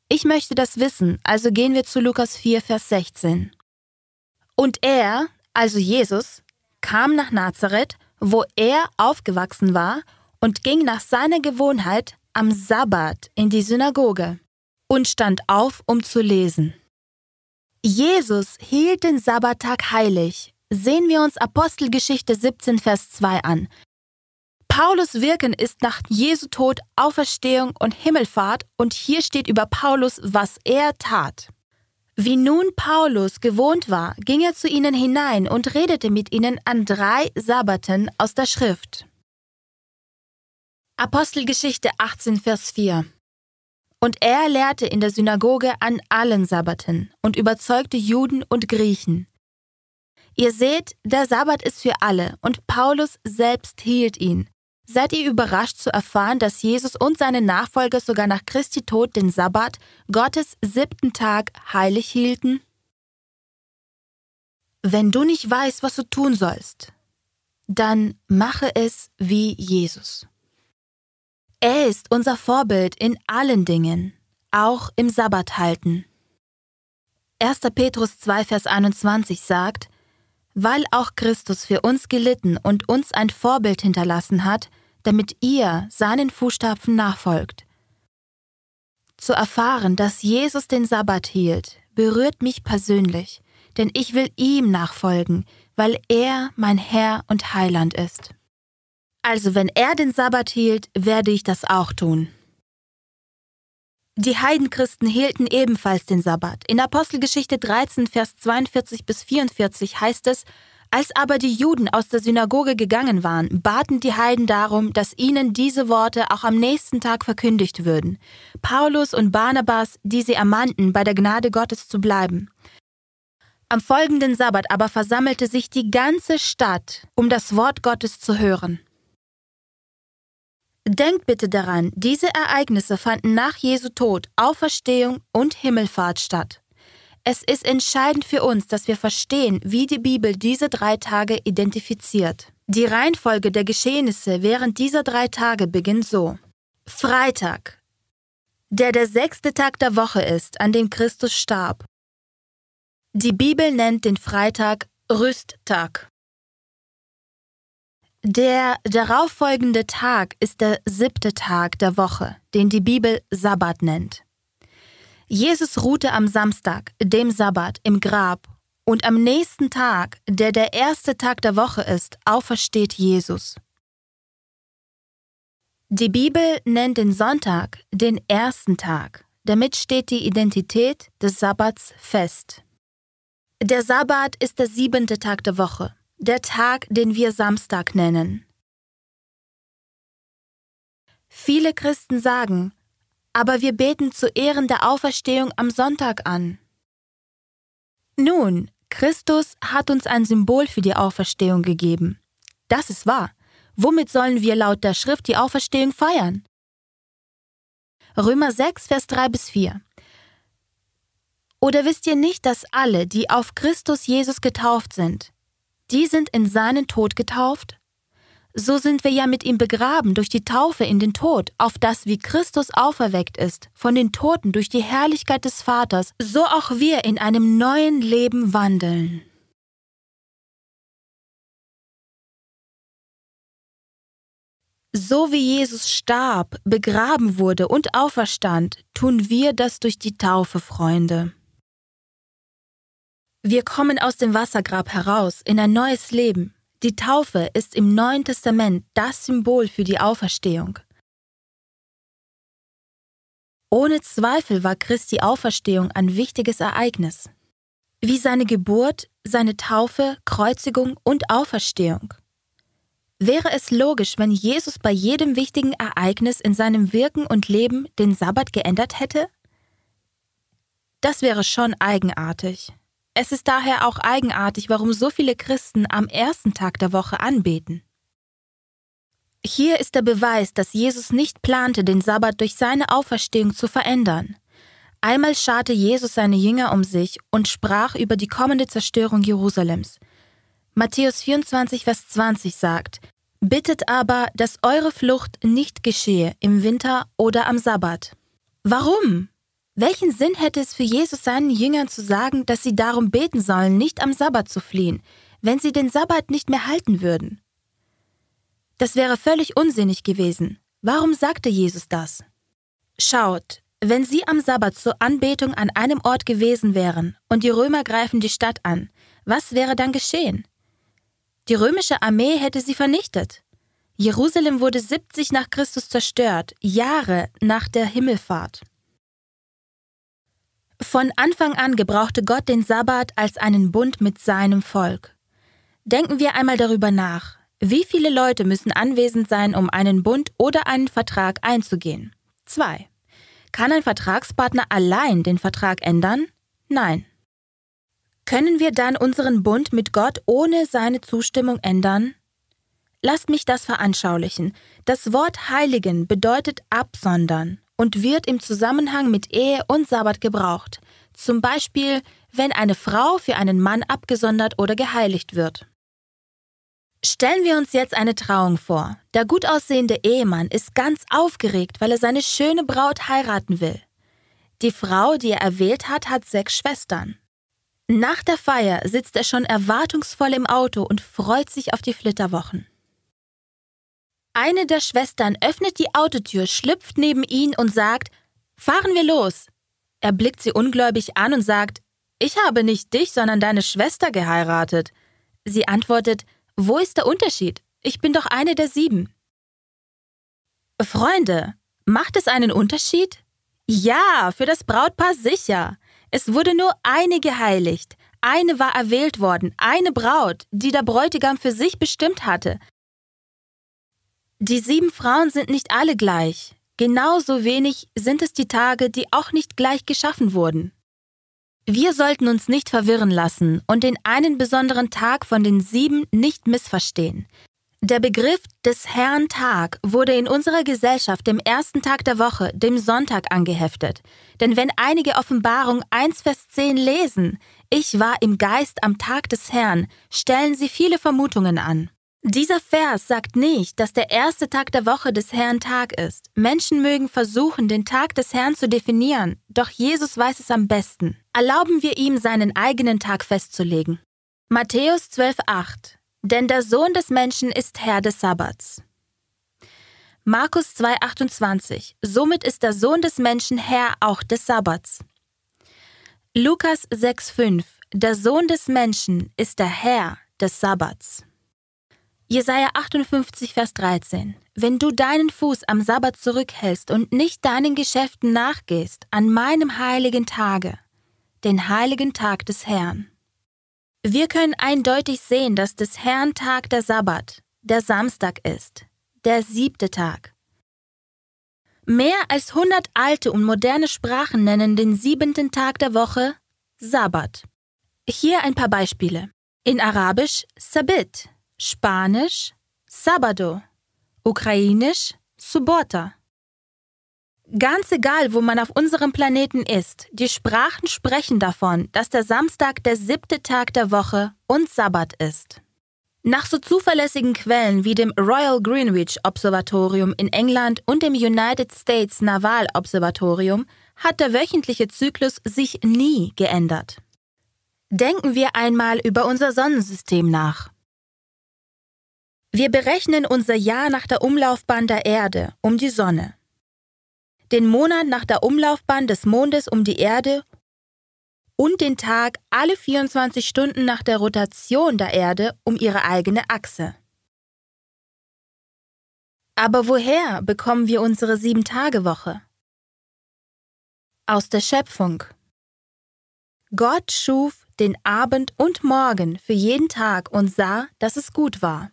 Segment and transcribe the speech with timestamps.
[0.08, 3.52] Ich möchte das wissen, also gehen wir zu Lukas 4, Vers 16.
[4.56, 6.42] Und er, also Jesus,
[6.80, 10.02] kam nach Nazareth, wo er aufgewachsen war,
[10.42, 14.40] und ging nach seiner Gewohnheit am Sabbat in die Synagoge
[14.88, 16.74] und stand auf, um zu lesen.
[17.84, 23.68] Jesus hielt den Sabbattag heilig Sehen wir uns Apostelgeschichte 17, Vers 2 an.
[24.70, 30.56] Paulus Wirken ist nach Jesu Tod, Auferstehung und Himmelfahrt und hier steht über Paulus, was
[30.64, 31.50] er tat.
[32.16, 36.86] Wie nun Paulus gewohnt war, ging er zu ihnen hinein und redete mit ihnen an
[36.86, 39.08] drei Sabbaten aus der Schrift.
[41.02, 43.06] Apostelgeschichte 18, Vers 4
[44.00, 49.26] Und er lehrte in der Synagoge an allen Sabbaten und überzeugte Juden und Griechen.
[50.36, 54.48] Ihr seht, der Sabbat ist für alle und Paulus selbst hielt ihn.
[54.86, 59.32] Seid ihr überrascht zu erfahren, dass Jesus und seine Nachfolger sogar nach Christi Tod den
[59.32, 59.80] Sabbat,
[60.12, 62.62] Gottes siebten Tag, heilig hielten?
[64.84, 66.94] Wenn du nicht weißt, was du tun sollst,
[67.66, 70.28] dann mache es wie Jesus.
[71.64, 74.14] Er ist unser Vorbild in allen Dingen,
[74.50, 76.06] auch im Sabbat halten.
[77.40, 77.60] 1.
[77.76, 79.88] Petrus 2, Vers 21 sagt,
[80.56, 84.72] weil auch Christus für uns gelitten und uns ein Vorbild hinterlassen hat,
[85.04, 87.68] damit ihr seinen Fußstapfen nachfolgt.
[89.18, 93.44] Zu erfahren, dass Jesus den Sabbat hielt, berührt mich persönlich,
[93.78, 95.46] denn ich will ihm nachfolgen,
[95.76, 98.34] weil er mein Herr und Heiland ist.
[99.22, 102.30] Also wenn er den Sabbat hielt, werde ich das auch tun.
[104.18, 106.64] Die Heidenchristen hielten ebenfalls den Sabbat.
[106.68, 110.44] In Apostelgeschichte 13, Vers 42 bis 44 heißt es,
[110.94, 115.54] als aber die Juden aus der Synagoge gegangen waren, baten die Heiden darum, dass ihnen
[115.54, 118.18] diese Worte auch am nächsten Tag verkündigt würden.
[118.62, 122.50] Paulus und Barnabas, die sie ermannten, bei der Gnade Gottes zu bleiben.
[123.70, 128.82] Am folgenden Sabbat aber versammelte sich die ganze Stadt, um das Wort Gottes zu hören.
[130.88, 136.62] Denkt bitte daran, diese Ereignisse fanden nach Jesu Tod, Auferstehung und Himmelfahrt statt.
[137.24, 142.52] Es ist entscheidend für uns, dass wir verstehen, wie die Bibel diese drei Tage identifiziert.
[142.66, 146.40] Die Reihenfolge der Geschehnisse während dieser drei Tage beginnt so.
[146.88, 147.80] Freitag,
[148.70, 151.86] der der sechste Tag der Woche ist, an dem Christus starb.
[153.14, 156.11] Die Bibel nennt den Freitag Rüsttag.
[158.24, 164.24] Der darauffolgende Tag ist der siebte Tag der Woche, den die Bibel Sabbat nennt.
[165.28, 168.48] Jesus ruhte am Samstag, dem Sabbat, im Grab,
[168.86, 173.56] und am nächsten Tag, der der erste Tag der Woche ist, aufersteht Jesus.
[175.90, 179.26] Die Bibel nennt den Sonntag den ersten Tag.
[179.46, 182.64] Damit steht die Identität des Sabbats fest.
[183.64, 188.46] Der Sabbat ist der siebente Tag der Woche, der Tag, den wir Samstag nennen.
[191.28, 192.74] Viele Christen sagen,
[193.34, 196.60] aber wir beten zu Ehren der Auferstehung am Sonntag an.
[198.18, 202.20] Nun, Christus hat uns ein Symbol für die Auferstehung gegeben.
[202.68, 203.32] Das ist wahr.
[203.76, 206.46] Womit sollen wir laut der Schrift die Auferstehung feiern?
[208.16, 209.82] Römer 6, Vers 3 bis 4.
[211.60, 215.32] Oder wisst ihr nicht, dass alle, die auf Christus Jesus getauft sind,
[215.92, 217.78] die sind in seinen Tod getauft?
[218.54, 222.06] So sind wir ja mit ihm begraben durch die Taufe in den Tod, auf das
[222.06, 227.06] wie Christus auferweckt ist, von den Toten durch die Herrlichkeit des Vaters, so auch wir
[227.06, 229.22] in einem neuen Leben wandeln.
[234.94, 241.32] So wie Jesus starb, begraben wurde und auferstand, tun wir das durch die Taufe, Freunde.
[243.44, 248.24] Wir kommen aus dem Wassergrab heraus in ein neues Leben, die Taufe ist im Neuen
[248.24, 250.78] Testament das Symbol für die Auferstehung.
[253.72, 257.30] Ohne Zweifel war Christi Auferstehung ein wichtiges Ereignis,
[258.00, 262.14] wie seine Geburt, seine Taufe, Kreuzigung und Auferstehung.
[263.18, 268.14] Wäre es logisch, wenn Jesus bei jedem wichtigen Ereignis in seinem Wirken und Leben den
[268.14, 269.28] Sabbat geändert hätte?
[271.02, 272.74] Das wäre schon eigenartig.
[273.14, 277.84] Es ist daher auch eigenartig, warum so viele Christen am ersten Tag der Woche anbeten.
[279.44, 284.38] Hier ist der Beweis, dass Jesus nicht plante, den Sabbat durch seine Auferstehung zu verändern.
[285.02, 289.98] Einmal scharte Jesus seine Jünger um sich und sprach über die kommende Zerstörung Jerusalems.
[290.76, 293.02] Matthäus 24, Vers 20 sagt,
[293.40, 298.16] Bittet aber, dass eure Flucht nicht geschehe im Winter oder am Sabbat.
[298.64, 299.31] Warum?
[299.82, 303.80] Welchen Sinn hätte es für Jesus seinen Jüngern zu sagen, dass sie darum beten sollen,
[303.80, 305.02] nicht am Sabbat zu fliehen,
[305.42, 307.42] wenn sie den Sabbat nicht mehr halten würden?
[308.78, 310.60] Das wäre völlig unsinnig gewesen.
[310.84, 312.24] Warum sagte Jesus das?
[313.00, 317.84] Schaut, wenn sie am Sabbat zur Anbetung an einem Ort gewesen wären und die Römer
[317.84, 318.92] greifen die Stadt an,
[319.26, 320.46] was wäre dann geschehen?
[321.50, 323.42] Die römische Armee hätte sie vernichtet.
[323.98, 328.62] Jerusalem wurde 70 nach Christus zerstört, Jahre nach der Himmelfahrt.
[330.84, 335.16] Von Anfang an gebrauchte Gott den Sabbat als einen Bund mit seinem Volk.
[335.86, 337.38] Denken wir einmal darüber nach.
[337.60, 342.16] Wie viele Leute müssen anwesend sein, um einen Bund oder einen Vertrag einzugehen?
[342.46, 342.90] Zwei.
[343.52, 346.26] Kann ein Vertragspartner allein den Vertrag ändern?
[346.68, 347.06] Nein.
[348.26, 352.16] Können wir dann unseren Bund mit Gott ohne seine Zustimmung ändern?
[353.04, 354.54] Lasst mich das veranschaulichen.
[354.86, 360.82] Das Wort heiligen bedeutet absondern und wird im Zusammenhang mit Ehe und Sabbat gebraucht,
[361.14, 365.66] zum Beispiel wenn eine Frau für einen Mann abgesondert oder geheiligt wird.
[367.04, 369.00] Stellen wir uns jetzt eine Trauung vor.
[369.16, 373.82] Der gut aussehende Ehemann ist ganz aufgeregt, weil er seine schöne Braut heiraten will.
[374.62, 377.18] Die Frau, die er erwählt hat, hat sechs Schwestern.
[377.88, 382.68] Nach der Feier sitzt er schon erwartungsvoll im Auto und freut sich auf die Flitterwochen.
[384.34, 388.10] Eine der Schwestern öffnet die Autotür, schlüpft neben ihn und sagt,
[388.56, 389.48] Fahren wir los.
[390.00, 391.82] Er blickt sie ungläubig an und sagt,
[392.20, 394.92] Ich habe nicht dich, sondern deine Schwester geheiratet.
[395.46, 396.24] Sie antwortet,
[396.56, 397.62] Wo ist der Unterschied?
[397.82, 399.14] Ich bin doch eine der sieben.
[400.82, 403.24] Freunde, macht es einen Unterschied?
[403.68, 405.78] Ja, für das Brautpaar sicher.
[406.10, 407.96] Es wurde nur eine geheiligt.
[408.22, 412.60] Eine war erwählt worden, eine Braut, die der Bräutigam für sich bestimmt hatte.
[414.44, 416.56] Die sieben Frauen sind nicht alle gleich.
[416.76, 420.72] Genauso wenig sind es die Tage, die auch nicht gleich geschaffen wurden.
[421.68, 426.48] Wir sollten uns nicht verwirren lassen und den einen besonderen Tag von den sieben nicht
[426.48, 427.28] missverstehen.
[427.82, 432.80] Der Begriff des Herrn Tag wurde in unserer Gesellschaft dem ersten Tag der Woche, dem
[432.80, 434.02] Sonntag, angeheftet.
[434.40, 437.38] Denn wenn einige Offenbarung 1 Vers 10 lesen,
[437.70, 441.92] ich war im Geist am Tag des Herrn, stellen sie viele Vermutungen an.
[442.24, 446.30] Dieser Vers sagt nicht, dass der erste Tag der Woche des Herrn Tag ist.
[446.36, 451.18] Menschen mögen versuchen, den Tag des Herrn zu definieren, doch Jesus weiß es am besten.
[451.34, 454.00] Erlauben wir ihm, seinen eigenen Tag festzulegen.
[454.50, 458.82] Matthäus 12,8 denn der Sohn des Menschen ist Herr des Sabbats.
[460.24, 465.00] Markus 2,28 Somit ist der Sohn des Menschen Herr auch des Sabbats.
[466.36, 471.24] Lukas 6,5 Der Sohn des Menschen ist der Herr des Sabbats.
[472.32, 478.32] Jesaja 58, Vers 13 Wenn du deinen Fuß am Sabbat zurückhältst und nicht deinen Geschäften
[478.32, 480.80] nachgehst, an meinem heiligen Tage,
[481.44, 483.12] den heiligen Tag des Herrn.
[484.02, 488.86] Wir können eindeutig sehen, dass des Herrn Tag der Sabbat, der Samstag ist,
[489.26, 490.34] der siebte Tag.
[491.86, 496.36] Mehr als 100 alte und moderne Sprachen nennen den siebenten Tag der Woche
[496.78, 497.44] Sabbat.
[498.08, 499.32] Hier ein paar Beispiele.
[499.66, 501.28] In Arabisch Sabit,
[501.64, 502.56] Spanisch
[502.88, 503.62] Sabado,
[504.24, 506.16] Ukrainisch Subota.
[507.56, 512.84] Ganz egal, wo man auf unserem Planeten ist, die Sprachen sprechen davon, dass der Samstag
[512.84, 515.62] der siebte Tag der Woche und Sabbat ist.
[516.24, 522.22] Nach so zuverlässigen Quellen wie dem Royal Greenwich Observatorium in England und dem United States
[522.22, 526.98] Naval Observatorium hat der wöchentliche Zyklus sich nie geändert.
[527.92, 530.72] Denken wir einmal über unser Sonnensystem nach.
[532.54, 536.36] Wir berechnen unser Jahr nach der Umlaufbahn der Erde um die Sonne,
[537.54, 540.44] den Monat nach der Umlaufbahn des Mondes um die Erde
[541.56, 546.94] und den Tag alle 24 Stunden nach der Rotation der Erde um ihre eigene Achse.
[549.56, 552.42] Aber woher bekommen wir unsere Sieben-Tage-Woche?
[554.26, 555.24] Aus der Schöpfung.
[556.76, 561.92] Gott schuf den Abend und Morgen für jeden Tag und sah, dass es gut war.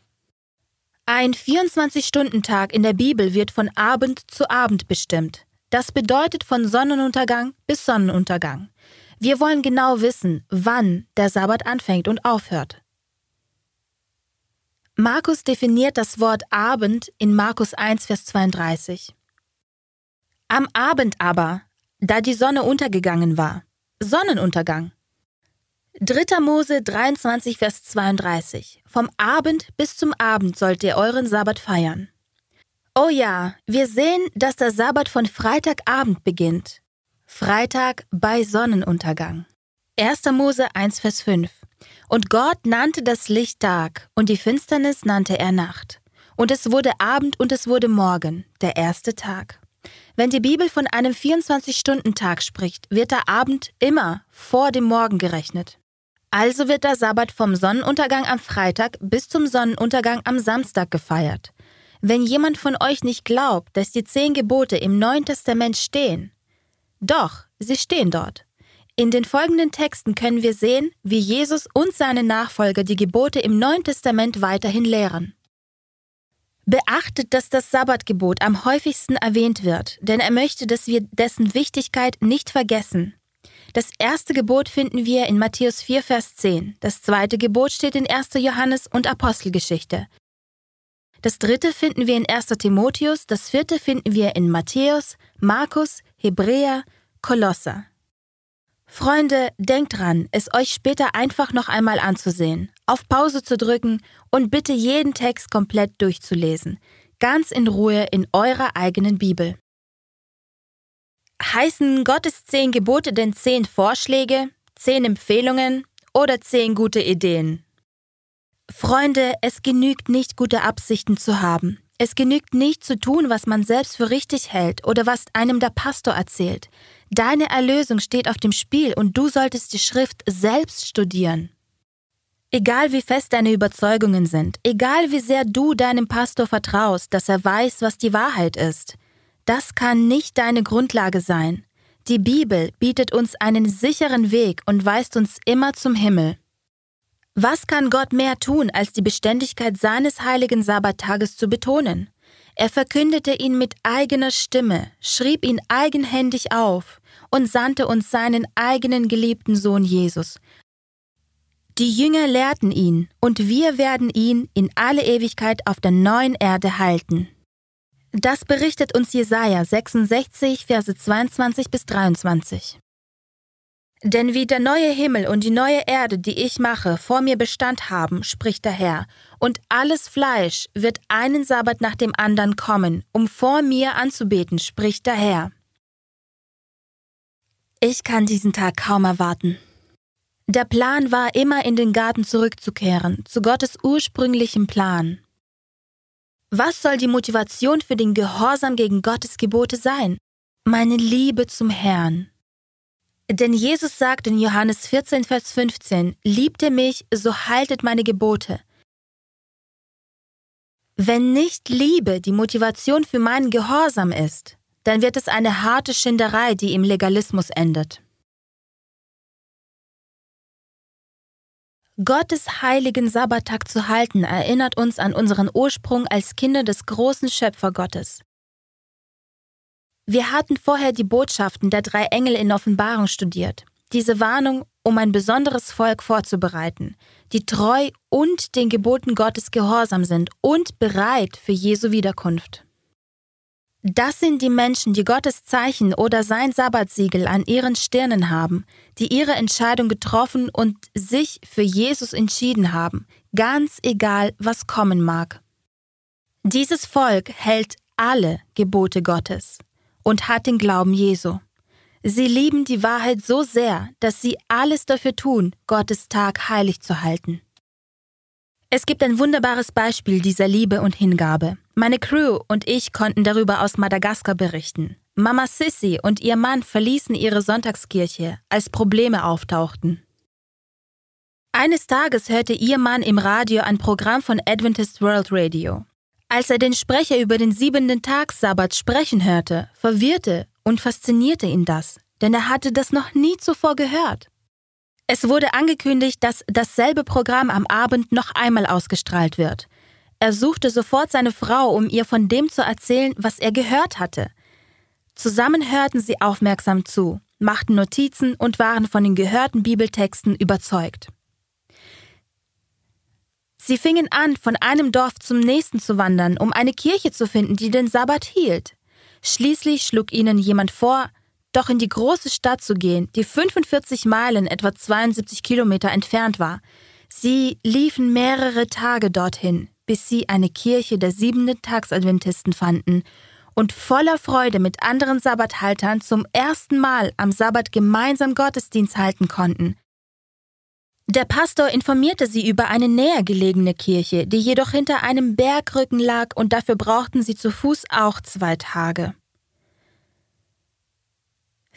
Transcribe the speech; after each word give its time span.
Ein 1.11 1.33
24-Stunden-Tag 1.33 2.75
in 2.75 2.83
der 2.83 2.93
Bibel 2.93 3.33
wird 3.33 3.51
von 3.51 3.71
Abend 3.77 4.31
zu 4.31 4.51
Abend 4.51 4.89
bestimmt. 4.89 5.47
Das 5.71 5.91
bedeutet 5.91 6.45
von 6.45 6.69
Sonnenuntergang 6.69 7.55
bis 7.67 7.87
Sonnenuntergang. 7.87 8.69
Wir 9.19 9.41
wollen 9.41 9.63
genau 9.63 10.03
wissen, 10.03 10.45
wann 10.51 11.07
der 11.17 11.31
Sabbat 11.31 11.65
anfängt 11.65 12.09
und 12.09 12.27
aufhört. 12.27 12.83
Markus 14.97 15.45
definiert 15.45 15.97
das 15.97 16.21
Wort 16.21 16.43
Abend 16.51 17.11
in 17.17 17.35
Markus 17.35 17.73
1, 17.73 18.05
Vers 18.05 18.27
32. 18.27 19.15
Am 20.49 20.69
Abend 20.75 21.15
aber, 21.19 21.63
da 22.01 22.21
die 22.21 22.35
Sonne 22.35 22.65
untergegangen 22.65 23.39
war, 23.39 23.63
Sonnenuntergang. 23.99 24.93
3. 26.01 26.39
Mose 26.39 26.81
23, 26.81 27.59
Vers 27.59 27.83
32. 27.83 28.85
Vom 28.87 29.11
Abend 29.17 29.67
bis 29.77 29.97
zum 29.97 30.15
Abend 30.19 30.57
sollt 30.57 30.85
ihr 30.85 30.97
euren 30.97 31.27
Sabbat 31.27 31.59
feiern. 31.59 32.09
Oh 32.95 33.09
ja, 33.09 33.57
wir 33.67 33.89
sehen, 33.89 34.21
dass 34.37 34.55
der 34.55 34.71
Sabbat 34.71 35.09
von 35.09 35.27
Freitagabend 35.27 36.23
beginnt 36.23 36.83
Freitag 37.27 38.07
bei 38.13 38.45
Sonnenuntergang. 38.45 39.47
1. 39.99 40.27
Mose 40.31 40.69
1, 40.73 41.01
Vers 41.01 41.21
5. 41.23 41.51
Und 42.09 42.31
Gott 42.31 42.65
nannte 42.65 43.03
das 43.03 43.29
Licht 43.29 43.59
Tag, 43.59 44.09
und 44.15 44.29
die 44.29 44.37
Finsternis 44.37 45.05
nannte 45.05 45.37
er 45.37 45.51
Nacht. 45.51 46.01
Und 46.37 46.53
es 46.53 46.71
wurde 46.71 46.93
Abend 47.01 47.41
und 47.41 47.51
es 47.51 47.67
wurde 47.67 47.89
Morgen, 47.89 48.45
der 48.61 48.77
erste 48.77 49.17
Tag. 49.17 49.61
Wenn 50.15 50.31
die 50.31 50.41
Bibel 50.41 50.69
von 50.69 50.87
einem 50.87 51.13
24-Stunden-Tag 51.13 52.45
spricht, 52.45 52.87
wird 52.89 53.11
der 53.11 53.29
Abend 53.29 53.73
immer 53.81 54.23
vor 54.31 54.71
dem 54.71 54.85
Morgen 54.85 55.19
gerechnet. 55.19 55.79
Also 56.31 56.69
wird 56.69 56.85
der 56.85 56.97
Sabbat 56.97 57.33
vom 57.33 57.57
Sonnenuntergang 57.57 58.25
am 58.27 58.39
Freitag 58.39 58.99
bis 59.01 59.29
zum 59.29 59.47
Sonnenuntergang 59.47 60.21
am 60.25 60.39
Samstag 60.39 60.91
gefeiert. 60.91 61.53
Wenn 62.01 62.23
jemand 62.23 62.59
von 62.59 62.77
euch 62.81 63.03
nicht 63.03 63.25
glaubt, 63.25 63.77
dass 63.77 63.91
die 63.91 64.05
zehn 64.05 64.35
Gebote 64.35 64.77
im 64.77 64.99
Neuen 64.99 65.25
Testament 65.25 65.77
stehen, 65.77 66.33
doch, 67.01 67.45
sie 67.59 67.77
stehen 67.77 68.11
dort. 68.11 68.45
In 68.97 69.11
den 69.11 69.25
folgenden 69.25 69.71
Texten 69.71 70.17
können 70.17 70.43
wir 70.43 70.55
sehen, 70.55 70.91
wie 71.05 71.21
Jesus 71.21 71.69
und 71.73 71.95
seine 71.95 72.25
Nachfolger 72.25 72.83
die 72.83 72.97
Gebote 72.97 73.39
im 73.39 73.59
Neuen 73.59 73.85
Testament 73.85 74.41
weiterhin 74.41 74.85
lehren. 74.85 75.35
Beachtet, 76.67 77.33
dass 77.33 77.49
das 77.49 77.71
Sabbatgebot 77.71 78.43
am 78.43 78.65
häufigsten 78.65 79.17
erwähnt 79.17 79.63
wird, 79.63 79.99
denn 80.03 80.21
er 80.21 80.33
möchte, 80.33 80.67
dass 80.67 80.87
wir 80.87 81.01
dessen 81.01 81.55
Wichtigkeit 81.55 82.17
nicht 82.21 82.51
vergessen. 82.51 83.15
Das 83.75 83.91
erste 83.99 84.33
Gebot 84.33 84.69
finden 84.69 85.05
wir 85.05 85.27
in 85.27 85.39
Matthäus 85.39 85.83
4, 85.83 86.03
Vers 86.03 86.37
10. 86.37 86.77
Das 86.81 87.03
zweite 87.03 87.37
Gebot 87.37 87.71
steht 87.71 87.95
in 87.95 88.09
1. 88.09 88.31
Johannes 88.35 88.87
und 88.87 89.07
Apostelgeschichte. 89.07 90.07
Das 91.21 91.39
dritte 91.39 91.73
finden 91.73 92.07
wir 92.07 92.17
in 92.17 92.29
1. 92.29 92.47
Timotheus, 92.59 93.27
das 93.27 93.51
vierte 93.51 93.79
finden 93.79 94.15
wir 94.15 94.37
in 94.37 94.51
Matthäus, 94.51 95.17
Markus, 95.41 96.01
Hebräer, 96.17 96.85
Kolosser. 97.23 97.85
Freunde, 98.87 99.51
denkt 99.59 99.99
dran, 99.99 100.29
es 100.31 100.53
euch 100.55 100.73
später 100.73 101.15
einfach 101.15 101.53
noch 101.53 101.69
einmal 101.69 101.99
anzusehen, 101.99 102.71
auf 102.87 103.07
Pause 103.07 103.43
zu 103.43 103.59
drücken 103.59 104.01
und 104.31 104.51
bitte 104.51 104.73
jeden 104.73 105.13
Text 105.13 105.51
komplett 105.51 106.01
durchzulesen, 106.01 106.79
ganz 107.19 107.51
in 107.51 107.69
Ruhe 107.69 108.07
in 108.13 108.27
eurer 108.33 108.77
eigenen 108.77 109.19
Bibel. 109.19 109.57
Heißen 111.43 112.05
Gottes 112.05 112.45
zehn 112.45 112.73
Gebote 112.73 113.13
denn 113.13 113.33
zehn 113.33 113.65
Vorschläge, 113.65 114.51
zehn 114.75 115.05
Empfehlungen 115.05 115.85
oder 116.13 116.41
zehn 116.41 116.75
gute 116.75 117.01
Ideen? 117.01 117.65
Freunde, 118.71 119.35
es 119.41 119.63
genügt 119.63 120.09
nicht, 120.09 120.37
gute 120.37 120.63
Absichten 120.63 121.17
zu 121.17 121.41
haben. 121.41 121.79
Es 121.97 122.15
genügt 122.15 122.55
nicht 122.55 122.85
zu 122.85 122.99
tun, 122.99 123.29
was 123.29 123.47
man 123.47 123.65
selbst 123.65 123.97
für 123.97 124.11
richtig 124.11 124.53
hält 124.53 124.87
oder 124.87 125.07
was 125.07 125.25
einem 125.33 125.59
der 125.59 125.71
Pastor 125.71 126.15
erzählt. 126.15 126.69
Deine 127.11 127.51
Erlösung 127.51 127.99
steht 127.99 128.29
auf 128.29 128.37
dem 128.37 128.53
Spiel 128.53 128.93
und 128.95 129.17
du 129.17 129.29
solltest 129.29 129.73
die 129.73 129.79
Schrift 129.79 130.23
selbst 130.27 130.87
studieren. 130.87 131.51
Egal 132.51 132.93
wie 132.93 133.03
fest 133.03 133.33
deine 133.33 133.53
Überzeugungen 133.53 134.27
sind, 134.27 134.59
egal 134.63 135.11
wie 135.11 135.21
sehr 135.21 135.45
du 135.45 135.75
deinem 135.75 136.09
Pastor 136.09 136.47
vertraust, 136.47 137.13
dass 137.13 137.29
er 137.29 137.45
weiß, 137.45 137.83
was 137.83 137.99
die 137.99 138.13
Wahrheit 138.13 138.57
ist, 138.57 138.95
das 139.49 139.75
kann 139.75 140.09
nicht 140.09 140.37
deine 140.37 140.63
Grundlage 140.63 141.23
sein. 141.23 141.65
Die 142.07 142.19
Bibel 142.19 142.71
bietet 142.79 143.15
uns 143.15 143.35
einen 143.37 143.67
sicheren 143.67 144.31
Weg 144.31 144.61
und 144.67 144.85
weist 144.85 145.17
uns 145.17 145.39
immer 145.47 145.73
zum 145.73 145.95
Himmel. 145.95 146.37
Was 147.35 147.67
kann 147.67 147.89
Gott 147.89 148.13
mehr 148.13 148.39
tun, 148.39 148.71
als 148.71 148.93
die 148.93 149.01
Beständigkeit 149.01 149.79
seines 149.79 150.21
heiligen 150.21 150.63
Sabbattages 150.63 151.37
zu 151.37 151.49
betonen? 151.49 152.11
Er 152.57 152.69
verkündete 152.69 153.35
ihn 153.35 153.57
mit 153.57 153.75
eigener 153.85 154.33
Stimme, 154.33 154.91
schrieb 155.01 155.45
ihn 155.45 155.61
eigenhändig 155.69 156.53
auf 156.53 157.01
und 157.31 157.49
sandte 157.49 157.87
uns 157.87 158.11
seinen 158.11 158.47
eigenen 158.55 159.09
geliebten 159.09 159.57
Sohn 159.57 159.85
Jesus. 159.85 160.41
Die 161.79 161.91
Jünger 161.91 162.27
lehrten 162.27 162.73
ihn, 162.73 163.09
und 163.21 163.49
wir 163.49 163.79
werden 163.79 164.11
ihn 164.11 164.51
in 164.53 164.69
alle 164.75 165.05
Ewigkeit 165.05 165.61
auf 165.67 165.81
der 165.81 165.93
neuen 165.93 166.35
Erde 166.35 166.79
halten. 166.79 167.29
Das 168.13 168.45
berichtet 168.45 168.97
uns 168.97 169.13
Jesaja 169.13 169.65
66, 169.65 170.67
Verse 170.67 170.95
22 170.95 171.71
bis 171.71 171.85
23. 171.85 172.81
Denn 174.05 174.33
wie 174.33 174.47
der 174.47 174.61
neue 174.61 174.91
Himmel 174.93 175.27
und 175.27 175.43
die 175.43 175.51
neue 175.51 175.83
Erde, 175.87 176.19
die 176.19 176.39
ich 176.45 176.59
mache, 176.59 176.97
vor 176.97 177.21
mir 177.21 177.37
Bestand 177.37 177.91
haben, 177.91 178.23
spricht 178.23 178.65
der 178.65 178.73
Herr, 178.73 179.07
und 179.41 179.61
alles 179.69 180.09
Fleisch 180.09 180.67
wird 180.73 181.01
einen 181.09 181.45
Sabbat 181.45 181.81
nach 181.81 181.97
dem 181.97 182.13
anderen 182.17 182.55
kommen, 182.55 183.05
um 183.13 183.27
vor 183.27 183.63
mir 183.63 183.97
anzubeten, 183.97 184.59
spricht 184.59 185.07
der 185.07 185.15
Herr. 185.15 185.51
Ich 187.81 188.05
kann 188.05 188.27
diesen 188.27 188.53
Tag 188.53 188.77
kaum 188.77 189.05
erwarten. 189.05 189.59
Der 190.47 190.65
Plan 190.65 191.13
war 191.13 191.35
immer 191.35 191.65
in 191.65 191.77
den 191.77 191.93
Garten 191.93 192.25
zurückzukehren, 192.25 193.25
zu 193.27 193.43
Gottes 193.43 193.77
ursprünglichem 193.83 194.67
Plan. 194.67 195.21
Was 196.51 196.81
soll 196.81 196.97
die 196.97 197.09
Motivation 197.09 197.83
für 197.83 197.95
den 197.95 198.15
Gehorsam 198.15 198.75
gegen 198.75 199.03
Gottes 199.03 199.37
Gebote 199.37 199.77
sein? 199.77 200.17
Meine 200.65 200.97
Liebe 200.97 201.47
zum 201.47 201.69
Herrn. 201.69 202.31
Denn 203.31 203.53
Jesus 203.53 203.99
sagt 203.99 204.27
in 204.27 204.39
Johannes 204.39 204.87
14, 204.87 205.25
Vers 205.25 205.53
15, 205.53 206.17
Liebt 206.25 206.63
ihr 206.63 206.71
mich, 206.71 207.05
so 207.13 207.35
haltet 207.35 207.83
meine 207.83 208.03
Gebote. 208.03 208.61
Wenn 210.97 211.35
nicht 211.35 211.69
Liebe 211.69 212.23
die 212.23 212.33
Motivation 212.33 213.05
für 213.05 213.19
meinen 213.19 213.51
Gehorsam 213.51 214.11
ist, 214.11 214.57
dann 214.85 215.03
wird 215.03 215.19
es 215.19 215.29
eine 215.29 215.63
harte 215.63 215.93
Schinderei, 215.93 216.55
die 216.55 216.73
im 216.73 216.83
Legalismus 216.83 217.51
endet. 217.51 218.01
Gottes 222.05 222.63
heiligen 222.63 223.09
Sabbattag 223.11 223.67
zu 223.67 223.89
halten 223.89 224.23
erinnert 224.23 224.77
uns 224.77 225.01
an 225.01 225.13
unseren 225.13 225.51
Ursprung 225.53 226.07
als 226.07 226.37
Kinder 226.37 226.63
des 226.63 226.87
großen 226.87 227.29
Schöpfergottes. 227.29 228.21
Wir 230.07 230.31
hatten 230.31 230.57
vorher 230.57 230.93
die 230.93 231.03
Botschaften 231.03 231.71
der 231.71 231.83
drei 231.83 232.05
Engel 232.05 232.35
in 232.35 232.53
Offenbarung 232.53 233.09
studiert. 233.09 233.65
Diese 233.93 234.21
Warnung, 234.21 234.65
um 234.85 234.97
ein 234.97 235.11
besonderes 235.11 235.73
Volk 235.73 236.05
vorzubereiten, 236.05 236.95
die 237.33 237.45
treu 237.45 237.91
und 238.11 238.55
den 238.55 238.69
Geboten 238.69 239.17
Gottes 239.17 239.51
gehorsam 239.51 240.05
sind 240.05 240.31
und 240.41 240.79
bereit 240.79 241.37
für 241.37 241.53
Jesu 241.53 241.91
Wiederkunft. 241.91 242.65
Das 243.83 244.19
sind 244.19 244.43
die 244.43 244.51
Menschen, 244.51 244.93
die 244.93 245.05
Gottes 245.05 245.45
Zeichen 245.45 245.95
oder 245.95 246.25
sein 246.25 246.51
Sabbatsiegel 246.53 247.29
an 247.29 247.45
ihren 247.47 247.77
Stirnen 247.77 248.29
haben, 248.29 248.65
die 248.99 249.13
ihre 249.15 249.33
Entscheidung 249.33 249.89
getroffen 249.89 250.51
und 250.53 250.77
sich 250.95 251.41
für 251.49 251.63
Jesus 251.63 252.13
entschieden 252.13 252.73
haben, 252.73 253.07
ganz 253.37 253.79
egal, 253.83 254.35
was 254.39 254.67
kommen 254.67 255.01
mag. 255.01 255.41
Dieses 256.43 256.87
Volk 256.87 257.31
hält 257.31 257.77
alle 257.97 258.41
Gebote 258.55 259.03
Gottes 259.03 259.59
und 260.03 260.29
hat 260.29 260.47
den 260.47 260.59
Glauben 260.59 260.93
Jesu. 260.93 261.39
Sie 262.03 262.27
lieben 262.27 262.65
die 262.65 262.83
Wahrheit 262.83 263.25
so 263.25 263.43
sehr, 263.43 263.91
dass 264.01 264.23
sie 264.23 264.39
alles 264.49 264.87
dafür 264.87 265.15
tun, 265.15 265.55
Gottes 265.67 266.09
Tag 266.09 266.49
heilig 266.49 266.81
zu 266.81 267.03
halten. 267.03 267.43
Es 268.71 268.87
gibt 268.87 269.03
ein 269.03 269.19
wunderbares 269.19 269.73
Beispiel 269.73 270.21
dieser 270.21 270.49
Liebe 270.49 270.81
und 270.81 270.95
Hingabe. 270.95 271.59
Meine 271.79 272.01
Crew 272.01 272.41
und 272.49 272.67
ich 272.67 272.93
konnten 272.93 273.23
darüber 273.23 273.63
aus 273.63 273.79
Madagaskar 273.79 274.35
berichten. 274.35 274.97
Mama 275.15 275.47
Sissy 275.47 276.01
und 276.03 276.19
ihr 276.19 276.35
Mann 276.35 276.65
verließen 276.65 277.15
ihre 277.15 277.41
Sonntagskirche, 277.41 278.41
als 278.49 278.69
Probleme 278.69 279.25
auftauchten. 279.25 280.03
Eines 281.53 281.87
Tages 281.87 282.31
hörte 282.31 282.53
ihr 282.53 282.79
Mann 282.79 283.03
im 283.03 283.19
Radio 283.19 283.63
ein 283.63 283.79
Programm 283.79 284.23
von 284.23 284.41
Adventist 284.45 285.01
World 285.01 285.29
Radio. 285.31 285.85
Als 286.29 286.51
er 286.51 286.59
den 286.59 286.73
Sprecher 286.73 287.17
über 287.17 287.39
den 287.39 287.53
siebenten 287.53 288.03
Tag 288.03 288.33
Sabbat 288.33 288.75
sprechen 288.75 289.23
hörte, 289.23 289.71
verwirrte 289.75 290.49
und 290.65 290.81
faszinierte 290.81 291.47
ihn 291.47 291.65
das, 291.65 292.01
denn 292.21 292.35
er 292.35 292.49
hatte 292.49 292.73
das 292.73 292.91
noch 292.91 293.15
nie 293.15 293.37
zuvor 293.37 293.77
gehört. 293.77 294.27
Es 295.07 295.29
wurde 295.29 295.55
angekündigt, 295.55 296.25
dass 296.25 296.43
dasselbe 296.49 297.05
Programm 297.05 297.51
am 297.51 297.69
Abend 297.69 298.11
noch 298.11 298.33
einmal 298.35 298.67
ausgestrahlt 298.67 299.39
wird. 299.39 299.69
Er 300.21 300.33
suchte 300.33 300.71
sofort 300.71 301.13
seine 301.13 301.33
Frau, 301.33 301.71
um 301.71 301.89
ihr 301.89 302.05
von 302.05 302.29
dem 302.29 302.51
zu 302.51 302.63
erzählen, 302.63 303.15
was 303.17 303.39
er 303.39 303.53
gehört 303.53 303.99
hatte. 303.99 304.31
Zusammen 305.15 305.71
hörten 305.71 306.01
sie 306.01 306.21
aufmerksam 306.21 306.85
zu, 306.85 307.21
machten 307.39 307.75
Notizen 307.75 308.35
und 308.35 308.59
waren 308.59 308.87
von 308.87 309.05
den 309.05 309.15
gehörten 309.15 309.63
Bibeltexten 309.63 310.35
überzeugt. 310.35 311.09
Sie 313.61 313.77
fingen 313.77 314.09
an, 314.11 314.37
von 314.37 314.57
einem 314.57 314.93
Dorf 314.93 315.15
zum 315.21 315.41
nächsten 315.41 315.81
zu 315.81 315.99
wandern, 315.99 316.39
um 316.39 316.53
eine 316.53 316.73
Kirche 316.73 317.11
zu 317.11 317.27
finden, 317.27 317.57
die 317.57 317.71
den 317.71 317.87
Sabbat 317.87 318.25
hielt. 318.25 318.77
Schließlich 319.21 319.83
schlug 319.83 320.13
ihnen 320.13 320.39
jemand 320.39 320.71
vor, 320.71 321.11
doch 321.53 321.69
in 321.69 321.79
die 321.79 321.89
große 321.89 322.31
Stadt 322.31 322.61
zu 322.61 322.75
gehen, 322.75 323.11
die 323.15 323.25
45 323.25 324.05
Meilen, 324.05 324.47
etwa 324.47 324.75
72 324.75 325.43
Kilometer 325.43 325.91
entfernt 325.91 326.39
war. 326.39 326.61
Sie 327.09 327.59
liefen 327.65 328.13
mehrere 328.13 328.69
Tage 328.69 329.11
dorthin, 329.11 329.69
bis 329.89 330.09
sie 330.09 330.29
eine 330.29 330.51
Kirche 330.51 330.99
der 330.99 331.11
siebenten 331.11 331.61
Tagsadventisten 331.63 332.53
fanden 332.53 333.03
und 333.55 333.73
voller 333.73 334.19
Freude 334.19 334.61
mit 334.61 334.85
anderen 334.85 335.19
Sabbathaltern 335.19 336.01
zum 336.01 336.25
ersten 336.33 336.79
Mal 336.79 337.13
am 337.17 337.33
Sabbat 337.33 337.73
gemeinsam 337.73 338.35
Gottesdienst 338.35 338.97
halten 338.97 339.27
konnten. 339.27 339.77
Der 341.11 341.25
Pastor 341.25 341.69
informierte 341.71 342.27
sie 342.27 342.47
über 342.47 342.69
eine 342.69 342.87
näher 342.87 343.23
gelegene 343.23 343.73
Kirche, 343.73 344.27
die 344.27 344.39
jedoch 344.39 344.71
hinter 344.71 345.03
einem 345.03 345.37
Bergrücken 345.37 345.99
lag 345.99 346.37
und 346.37 346.53
dafür 346.53 346.77
brauchten 346.77 347.23
sie 347.23 347.35
zu 347.35 347.51
Fuß 347.51 347.85
auch 347.89 348.21
zwei 348.21 348.57
Tage. 348.57 349.15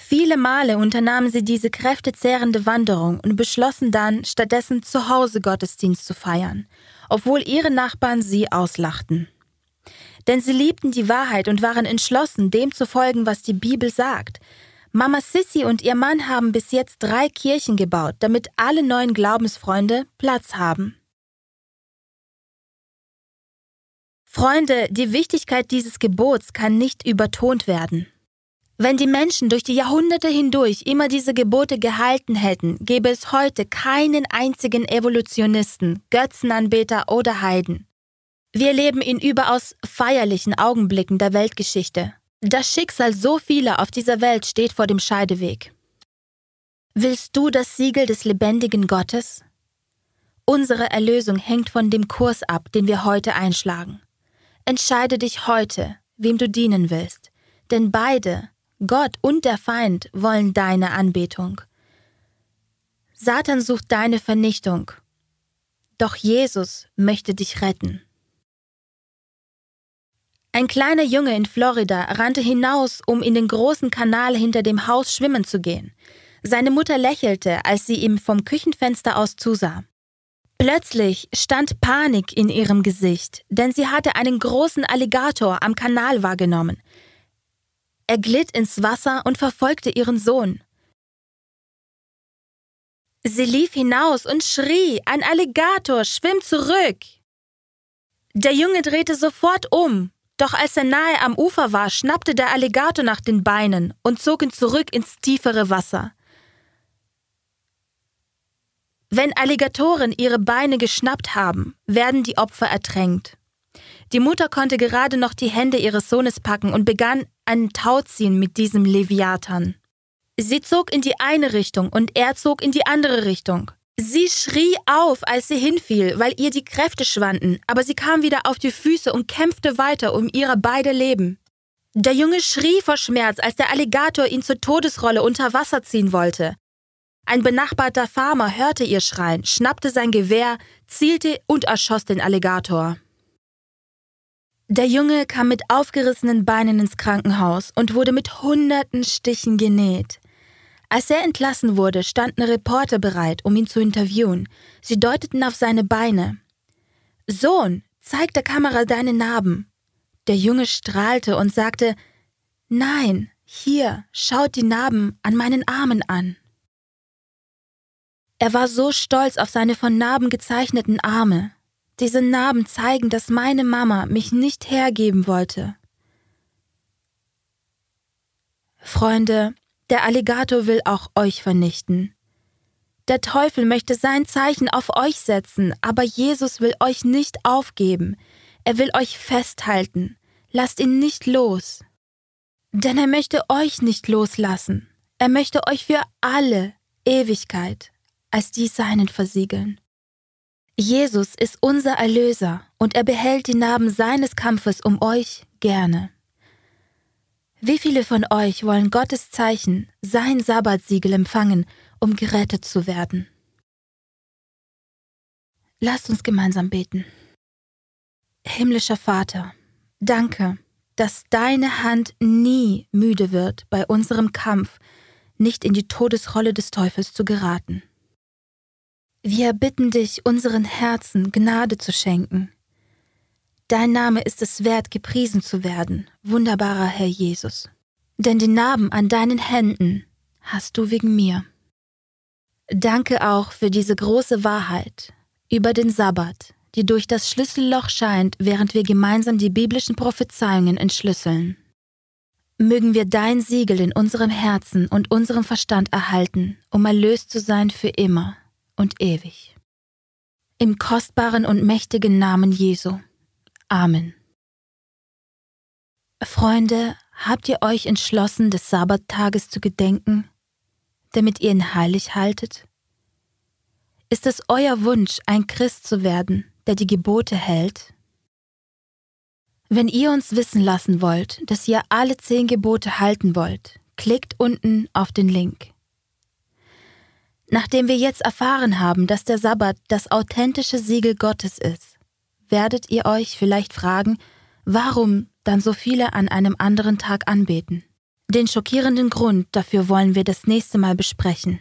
Viele 0.03 0.35
Male 0.35 0.77
unternahmen 0.79 1.29
sie 1.29 1.43
diese 1.43 1.69
kräftezehrende 1.69 2.65
Wanderung 2.65 3.19
und 3.19 3.35
beschlossen 3.35 3.91
dann, 3.91 4.25
stattdessen 4.25 4.81
zu 4.81 5.07
Hause 5.07 5.41
Gottesdienst 5.41 6.05
zu 6.05 6.13
feiern, 6.15 6.67
obwohl 7.07 7.47
ihre 7.47 7.69
Nachbarn 7.69 8.21
sie 8.21 8.51
auslachten. 8.51 9.29
Denn 10.27 10.41
sie 10.41 10.51
liebten 10.53 10.91
die 10.91 11.07
Wahrheit 11.07 11.47
und 11.47 11.61
waren 11.61 11.85
entschlossen, 11.85 12.49
dem 12.49 12.73
zu 12.73 12.87
folgen, 12.87 13.25
was 13.25 13.43
die 13.43 13.53
Bibel 13.53 13.89
sagt. 13.91 14.39
Mama 14.91 15.21
Sissy 15.21 15.63
und 15.63 15.81
ihr 15.83 15.95
Mann 15.95 16.27
haben 16.27 16.51
bis 16.51 16.71
jetzt 16.71 16.97
drei 16.99 17.29
Kirchen 17.29 17.77
gebaut, 17.77 18.15
damit 18.19 18.47
alle 18.57 18.83
neuen 18.83 19.13
Glaubensfreunde 19.13 20.07
Platz 20.17 20.55
haben. 20.55 20.97
Freunde, 24.25 24.87
die 24.89 25.13
Wichtigkeit 25.13 25.69
dieses 25.71 25.99
Gebots 25.99 26.53
kann 26.53 26.77
nicht 26.77 27.07
übertont 27.07 27.67
werden. 27.67 28.07
Wenn 28.83 28.97
die 28.97 29.05
Menschen 29.05 29.47
durch 29.49 29.61
die 29.61 29.75
Jahrhunderte 29.75 30.27
hindurch 30.27 30.81
immer 30.87 31.07
diese 31.07 31.35
Gebote 31.35 31.77
gehalten 31.77 32.33
hätten, 32.33 32.83
gäbe 32.83 33.09
es 33.09 33.31
heute 33.31 33.63
keinen 33.63 34.25
einzigen 34.31 34.87
Evolutionisten, 34.87 36.01
Götzenanbeter 36.09 37.03
oder 37.07 37.43
Heiden. 37.43 37.85
Wir 38.53 38.73
leben 38.73 38.99
in 38.99 39.19
überaus 39.19 39.75
feierlichen 39.85 40.57
Augenblicken 40.57 41.19
der 41.19 41.31
Weltgeschichte. 41.31 42.15
Das 42.39 42.73
Schicksal 42.73 43.13
so 43.13 43.37
vieler 43.37 43.79
auf 43.81 43.91
dieser 43.91 44.19
Welt 44.19 44.47
steht 44.47 44.73
vor 44.73 44.87
dem 44.87 44.97
Scheideweg. 44.97 45.75
Willst 46.95 47.37
du 47.37 47.51
das 47.51 47.77
Siegel 47.77 48.07
des 48.07 48.25
lebendigen 48.25 48.87
Gottes? 48.87 49.43
Unsere 50.45 50.89
Erlösung 50.89 51.37
hängt 51.37 51.69
von 51.69 51.91
dem 51.91 52.07
Kurs 52.07 52.41
ab, 52.41 52.71
den 52.71 52.87
wir 52.87 53.05
heute 53.05 53.35
einschlagen. 53.35 54.01
Entscheide 54.65 55.19
dich 55.19 55.45
heute, 55.45 55.97
wem 56.17 56.39
du 56.39 56.49
dienen 56.49 56.89
willst, 56.89 57.31
denn 57.69 57.91
beide, 57.91 58.49
Gott 58.85 59.15
und 59.21 59.45
der 59.45 59.57
Feind 59.57 60.09
wollen 60.11 60.53
deine 60.53 60.91
Anbetung. 60.91 61.61
Satan 63.13 63.61
sucht 63.61 63.91
deine 63.91 64.19
Vernichtung. 64.19 64.91
Doch 65.99 66.15
Jesus 66.15 66.87
möchte 66.95 67.35
dich 67.35 67.61
retten. 67.61 68.01
Ein 70.51 70.67
kleiner 70.67 71.03
Junge 71.03 71.35
in 71.35 71.45
Florida 71.45 72.01
rannte 72.05 72.41
hinaus, 72.41 73.01
um 73.05 73.21
in 73.21 73.35
den 73.35 73.47
großen 73.47 73.91
Kanal 73.91 74.35
hinter 74.35 74.63
dem 74.63 74.87
Haus 74.87 75.15
schwimmen 75.15 75.43
zu 75.43 75.61
gehen. 75.61 75.93
Seine 76.43 76.71
Mutter 76.71 76.97
lächelte, 76.97 77.63
als 77.65 77.85
sie 77.85 77.95
ihm 77.95 78.17
vom 78.17 78.43
Küchenfenster 78.43 79.17
aus 79.17 79.35
zusah. 79.35 79.83
Plötzlich 80.57 81.29
stand 81.33 81.79
Panik 81.81 82.35
in 82.35 82.49
ihrem 82.49 82.81
Gesicht, 82.81 83.45
denn 83.49 83.71
sie 83.71 83.87
hatte 83.87 84.15
einen 84.15 84.39
großen 84.39 84.83
Alligator 84.85 85.61
am 85.61 85.75
Kanal 85.75 86.23
wahrgenommen. 86.23 86.81
Er 88.11 88.17
glitt 88.17 88.51
ins 88.51 88.83
Wasser 88.83 89.21
und 89.23 89.37
verfolgte 89.37 89.89
ihren 89.89 90.19
Sohn. 90.19 90.61
Sie 93.23 93.45
lief 93.45 93.71
hinaus 93.71 94.25
und 94.25 94.43
schrie, 94.43 94.99
ein 95.05 95.23
Alligator, 95.23 96.03
schwimm 96.03 96.41
zurück! 96.41 96.97
Der 98.33 98.53
Junge 98.53 98.81
drehte 98.81 99.15
sofort 99.15 99.67
um, 99.71 100.11
doch 100.35 100.53
als 100.53 100.75
er 100.75 100.83
nahe 100.83 101.21
am 101.21 101.37
Ufer 101.37 101.71
war, 101.71 101.89
schnappte 101.89 102.35
der 102.35 102.51
Alligator 102.51 103.05
nach 103.05 103.21
den 103.21 103.45
Beinen 103.45 103.93
und 104.03 104.21
zog 104.21 104.43
ihn 104.43 104.51
zurück 104.51 104.93
ins 104.93 105.15
tiefere 105.21 105.69
Wasser. 105.69 106.11
Wenn 109.09 109.31
Alligatoren 109.37 110.13
ihre 110.17 110.39
Beine 110.39 110.77
geschnappt 110.77 111.33
haben, 111.35 111.77
werden 111.85 112.23
die 112.23 112.37
Opfer 112.37 112.67
ertränkt. 112.67 113.37
Die 114.11 114.19
Mutter 114.19 114.49
konnte 114.49 114.75
gerade 114.75 115.15
noch 115.15 115.33
die 115.33 115.47
Hände 115.47 115.77
ihres 115.77 116.09
Sohnes 116.09 116.41
packen 116.41 116.73
und 116.73 116.83
begann 116.83 117.25
einen 117.45 117.73
Tauziehen 117.73 118.39
mit 118.39 118.57
diesem 118.57 118.85
Leviathan. 118.85 119.75
Sie 120.39 120.61
zog 120.61 120.93
in 120.93 121.01
die 121.01 121.19
eine 121.19 121.53
Richtung 121.53 121.89
und 121.89 122.11
er 122.15 122.35
zog 122.35 122.61
in 122.61 122.71
die 122.71 122.85
andere 122.85 123.25
Richtung. 123.25 123.71
Sie 123.99 124.29
schrie 124.29 124.75
auf, 124.85 125.19
als 125.27 125.47
sie 125.47 125.57
hinfiel, 125.57 126.17
weil 126.17 126.33
ihr 126.37 126.49
die 126.49 126.65
Kräfte 126.65 127.05
schwanden, 127.05 127.59
aber 127.67 127.83
sie 127.83 127.93
kam 127.93 128.23
wieder 128.23 128.41
auf 128.45 128.57
die 128.57 128.71
Füße 128.71 129.13
und 129.13 129.27
kämpfte 129.27 129.77
weiter 129.77 130.13
um 130.15 130.27
ihre 130.31 130.57
beide 130.57 130.91
Leben. 130.91 131.37
Der 131.93 132.13
Junge 132.13 132.41
schrie 132.41 132.81
vor 132.81 132.97
Schmerz, 132.97 133.37
als 133.39 133.57
der 133.57 133.69
Alligator 133.69 134.25
ihn 134.25 134.41
zur 134.41 134.59
Todesrolle 134.59 135.21
unter 135.21 135.53
Wasser 135.53 135.83
ziehen 135.83 136.13
wollte. 136.13 136.55
Ein 137.25 137.43
benachbarter 137.43 138.07
Farmer 138.07 138.55
hörte 138.57 138.83
ihr 138.83 139.01
Schreien, 139.01 139.45
schnappte 139.45 139.89
sein 139.89 140.11
Gewehr, 140.11 140.57
zielte 140.87 141.39
und 141.45 141.65
erschoss 141.65 142.05
den 142.05 142.21
Alligator. 142.21 142.97
Der 144.73 144.87
Junge 144.87 145.25
kam 145.25 145.49
mit 145.49 145.63
aufgerissenen 145.67 146.45
Beinen 146.45 146.79
ins 146.79 146.95
Krankenhaus 146.95 147.73
und 147.75 147.93
wurde 147.93 148.13
mit 148.13 148.41
hunderten 148.41 149.03
Stichen 149.03 149.57
genäht. 149.57 150.21
Als 150.87 151.09
er 151.09 151.25
entlassen 151.25 151.75
wurde, 151.75 152.03
standen 152.03 152.41
Reporter 152.41 152.97
bereit, 152.97 153.43
um 153.43 153.53
ihn 153.57 153.67
zu 153.67 153.81
interviewen. 153.81 154.47
Sie 154.81 154.97
deuteten 154.97 155.43
auf 155.43 155.55
seine 155.55 155.83
Beine. 155.83 156.37
Sohn, 157.27 157.83
zeig 157.99 158.33
der 158.33 158.43
Kamera 158.43 158.85
deine 158.85 159.11
Narben. 159.11 159.69
Der 160.27 160.37
Junge 160.37 160.65
strahlte 160.65 161.35
und 161.35 161.53
sagte, 161.53 161.93
Nein, 162.69 163.29
hier, 163.43 164.05
schaut 164.13 164.55
die 164.55 164.63
Narben 164.63 165.19
an 165.21 165.35
meinen 165.35 165.67
Armen 165.67 166.01
an. 166.07 166.37
Er 168.39 168.53
war 168.53 168.69
so 168.69 168.93
stolz 168.93 169.35
auf 169.35 169.49
seine 169.49 169.75
von 169.75 169.97
Narben 169.97 170.29
gezeichneten 170.29 171.01
Arme. 171.01 171.51
Diese 171.99 172.21
Narben 172.21 172.65
zeigen, 172.65 173.09
dass 173.09 173.29
meine 173.29 173.63
Mama 173.63 174.05
mich 174.05 174.31
nicht 174.31 174.69
hergeben 174.71 175.27
wollte. 175.27 175.75
Freunde, 178.77 179.53
der 179.89 180.03
Alligator 180.03 180.67
will 180.67 180.81
auch 180.85 181.09
euch 181.15 181.43
vernichten. 181.43 182.15
Der 183.07 183.19
Teufel 183.19 183.65
möchte 183.65 183.95
sein 183.95 184.25
Zeichen 184.25 184.69
auf 184.69 184.95
euch 184.95 185.19
setzen, 185.19 185.73
aber 185.81 186.03
Jesus 186.03 186.61
will 186.61 186.73
euch 186.79 187.03
nicht 187.03 187.39
aufgeben. 187.43 188.15
Er 188.63 188.77
will 188.77 188.89
euch 188.95 189.17
festhalten. 189.17 190.17
Lasst 190.51 190.79
ihn 190.79 190.99
nicht 190.99 191.25
los. 191.25 191.83
Denn 192.71 192.97
er 192.97 193.07
möchte 193.07 193.41
euch 193.49 193.81
nicht 193.81 194.07
loslassen. 194.07 194.87
Er 195.17 195.27
möchte 195.27 195.67
euch 195.67 195.85
für 195.85 196.01
alle 196.21 196.73
Ewigkeit 197.03 197.91
als 198.29 198.51
die 198.51 198.67
Seinen 198.67 199.09
versiegeln. 199.09 199.80
Jesus 200.79 201.35
ist 201.35 201.57
unser 201.61 201.93
Erlöser 201.93 202.61
und 202.77 202.95
er 202.95 203.03
behält 203.03 203.47
die 203.47 203.55
Narben 203.55 203.89
seines 203.89 204.35
Kampfes 204.35 204.81
um 204.81 205.01
euch 205.01 205.45
gerne. 205.59 206.11
Wie 207.59 207.77
viele 207.77 208.03
von 208.03 208.25
euch 208.31 208.63
wollen 208.63 208.89
Gottes 208.89 209.29
Zeichen, 209.29 209.87
sein 210.01 210.39
Sabbatsiegel 210.39 211.13
empfangen, 211.13 211.67
um 211.99 212.15
gerettet 212.15 212.65
zu 212.65 212.87
werden? 212.87 213.27
Lasst 215.79 216.09
uns 216.09 216.23
gemeinsam 216.23 216.69
beten. 216.69 217.05
Himmlischer 218.45 218.97
Vater, 218.97 219.53
danke, 219.99 220.57
dass 220.95 221.23
deine 221.29 221.83
Hand 221.83 222.15
nie 222.19 222.87
müde 222.91 223.31
wird, 223.31 223.69
bei 223.69 223.85
unserem 223.85 224.31
Kampf 224.31 224.79
nicht 225.37 225.63
in 225.63 225.73
die 225.73 225.87
Todesrolle 225.87 226.53
des 226.53 226.71
Teufels 226.71 227.13
zu 227.13 227.25
geraten. 227.25 227.83
Wir 229.23 229.53
bitten 229.53 229.91
dich, 229.91 230.25
unseren 230.25 230.63
Herzen 230.63 231.31
Gnade 231.31 231.77
zu 231.77 231.91
schenken, 231.91 232.51
Dein 233.71 233.93
Name 233.93 234.19
ist 234.19 234.41
es 234.41 234.65
wert, 234.65 234.91
gepriesen 234.91 235.41
zu 235.41 235.63
werden, 235.63 236.09
wunderbarer 236.23 236.87
Herr 236.87 237.07
Jesus. 237.07 237.69
Denn 238.17 238.37
die 238.37 238.49
Narben 238.49 238.91
an 238.91 239.07
deinen 239.07 239.37
Händen 239.37 240.03
hast 240.41 240.77
du 240.77 240.89
wegen 240.89 241.15
mir. 241.15 241.45
Danke 242.67 243.25
auch 243.25 243.53
für 243.53 243.71
diese 243.71 243.95
große 243.95 244.43
Wahrheit 244.43 245.13
über 245.49 245.71
den 245.71 245.89
Sabbat, 245.89 246.53
die 246.75 246.85
durch 246.85 247.07
das 247.07 247.29
Schlüsselloch 247.29 247.87
scheint, 247.87 248.35
während 248.39 248.73
wir 248.73 248.83
gemeinsam 248.83 249.37
die 249.37 249.49
biblischen 249.49 249.95
Prophezeiungen 249.95 250.75
entschlüsseln. 250.75 251.55
Mögen 252.57 252.93
wir 252.93 253.05
dein 253.05 253.39
Siegel 253.39 253.79
in 253.79 253.93
unserem 253.93 254.29
Herzen 254.29 254.87
und 254.87 255.11
unserem 255.11 255.45
Verstand 255.45 255.93
erhalten, 255.93 256.57
um 256.71 256.85
erlöst 256.85 257.31
zu 257.31 257.39
sein 257.39 257.69
für 257.69 257.87
immer 257.87 258.35
und 258.81 258.99
ewig. 258.99 259.55
Im 260.57 260.77
kostbaren 260.77 261.45
und 261.45 261.63
mächtigen 261.63 262.17
Namen 262.17 262.51
Jesu. 262.51 262.99
Amen. 263.69 264.13
Freunde, 266.23 266.95
habt 267.13 267.47
ihr 267.47 267.59
euch 267.61 267.85
entschlossen, 267.85 268.49
des 268.49 268.69
Sabbattages 268.69 269.49
zu 269.49 269.59
gedenken, 269.59 270.29
damit 271.13 271.39
ihr 271.41 271.51
ihn 271.51 271.73
heilig 271.73 272.15
haltet? 272.15 272.65
Ist 274.09 274.25
es 274.25 274.41
euer 274.47 274.83
Wunsch, 274.83 275.19
ein 275.25 275.47
Christ 275.47 275.87
zu 275.87 276.03
werden, 276.03 276.51
der 276.67 276.75
die 276.75 276.87
Gebote 276.87 277.35
hält? 277.35 277.93
Wenn 279.69 279.87
ihr 279.87 280.11
uns 280.11 280.35
wissen 280.35 280.61
lassen 280.61 281.01
wollt, 281.01 281.41
dass 281.49 281.67
ihr 281.67 281.81
alle 281.89 282.17
zehn 282.17 282.47
Gebote 282.47 282.99
halten 282.99 283.35
wollt, 283.35 283.79
klickt 283.95 284.35
unten 284.37 284.89
auf 284.93 285.11
den 285.11 285.29
Link. 285.29 285.70
Nachdem 287.53 287.89
wir 287.89 287.97
jetzt 287.97 288.21
erfahren 288.21 288.79
haben, 288.79 289.07
dass 289.07 289.25
der 289.25 289.37
Sabbat 289.37 289.75
das 289.89 290.09
authentische 290.09 290.79
Siegel 290.79 291.15
Gottes 291.15 291.57
ist, 291.57 291.97
werdet 292.47 292.89
ihr 292.89 293.05
euch 293.05 293.37
vielleicht 293.37 293.73
fragen, 293.73 294.17
warum 294.63 295.27
dann 295.43 295.59
so 295.59 295.73
viele 295.73 296.13
an 296.13 296.29
einem 296.29 296.55
anderen 296.57 296.97
Tag 296.97 297.29
anbeten. 297.29 297.83
Den 298.29 298.47
schockierenden 298.47 299.09
Grund 299.09 299.47
dafür 299.51 299.89
wollen 299.89 300.15
wir 300.15 300.23
das 300.23 300.47
nächste 300.47 300.77
Mal 300.77 300.95
besprechen. 300.95 301.59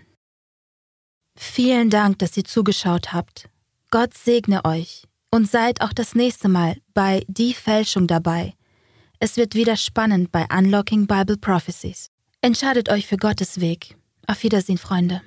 Vielen 1.37 1.91
Dank, 1.91 2.21
dass 2.21 2.37
ihr 2.37 2.45
zugeschaut 2.45 3.13
habt. 3.13 3.49
Gott 3.91 4.15
segne 4.15 4.65
euch 4.65 5.09
und 5.33 5.51
seid 5.51 5.81
auch 5.81 5.93
das 5.93 6.15
nächste 6.15 6.49
Mal 6.49 6.77
bei 6.95 7.25
Die 7.27 7.53
Fälschung 7.53 8.07
dabei. 8.07 8.55
Es 9.19 9.37
wird 9.37 9.57
wieder 9.57 9.75
spannend 9.77 10.31
bei 10.31 10.47
Unlocking 10.57 11.09
Bible 11.09 11.37
Prophecies. 11.37 12.11
Entscheidet 12.43 12.91
euch 12.91 13.09
für 13.09 13.17
Gottes 13.17 13.61
Weg. 13.61 13.97
Auf 14.29 14.45
Wiedersehen, 14.45 14.79
Freunde. 14.79 15.19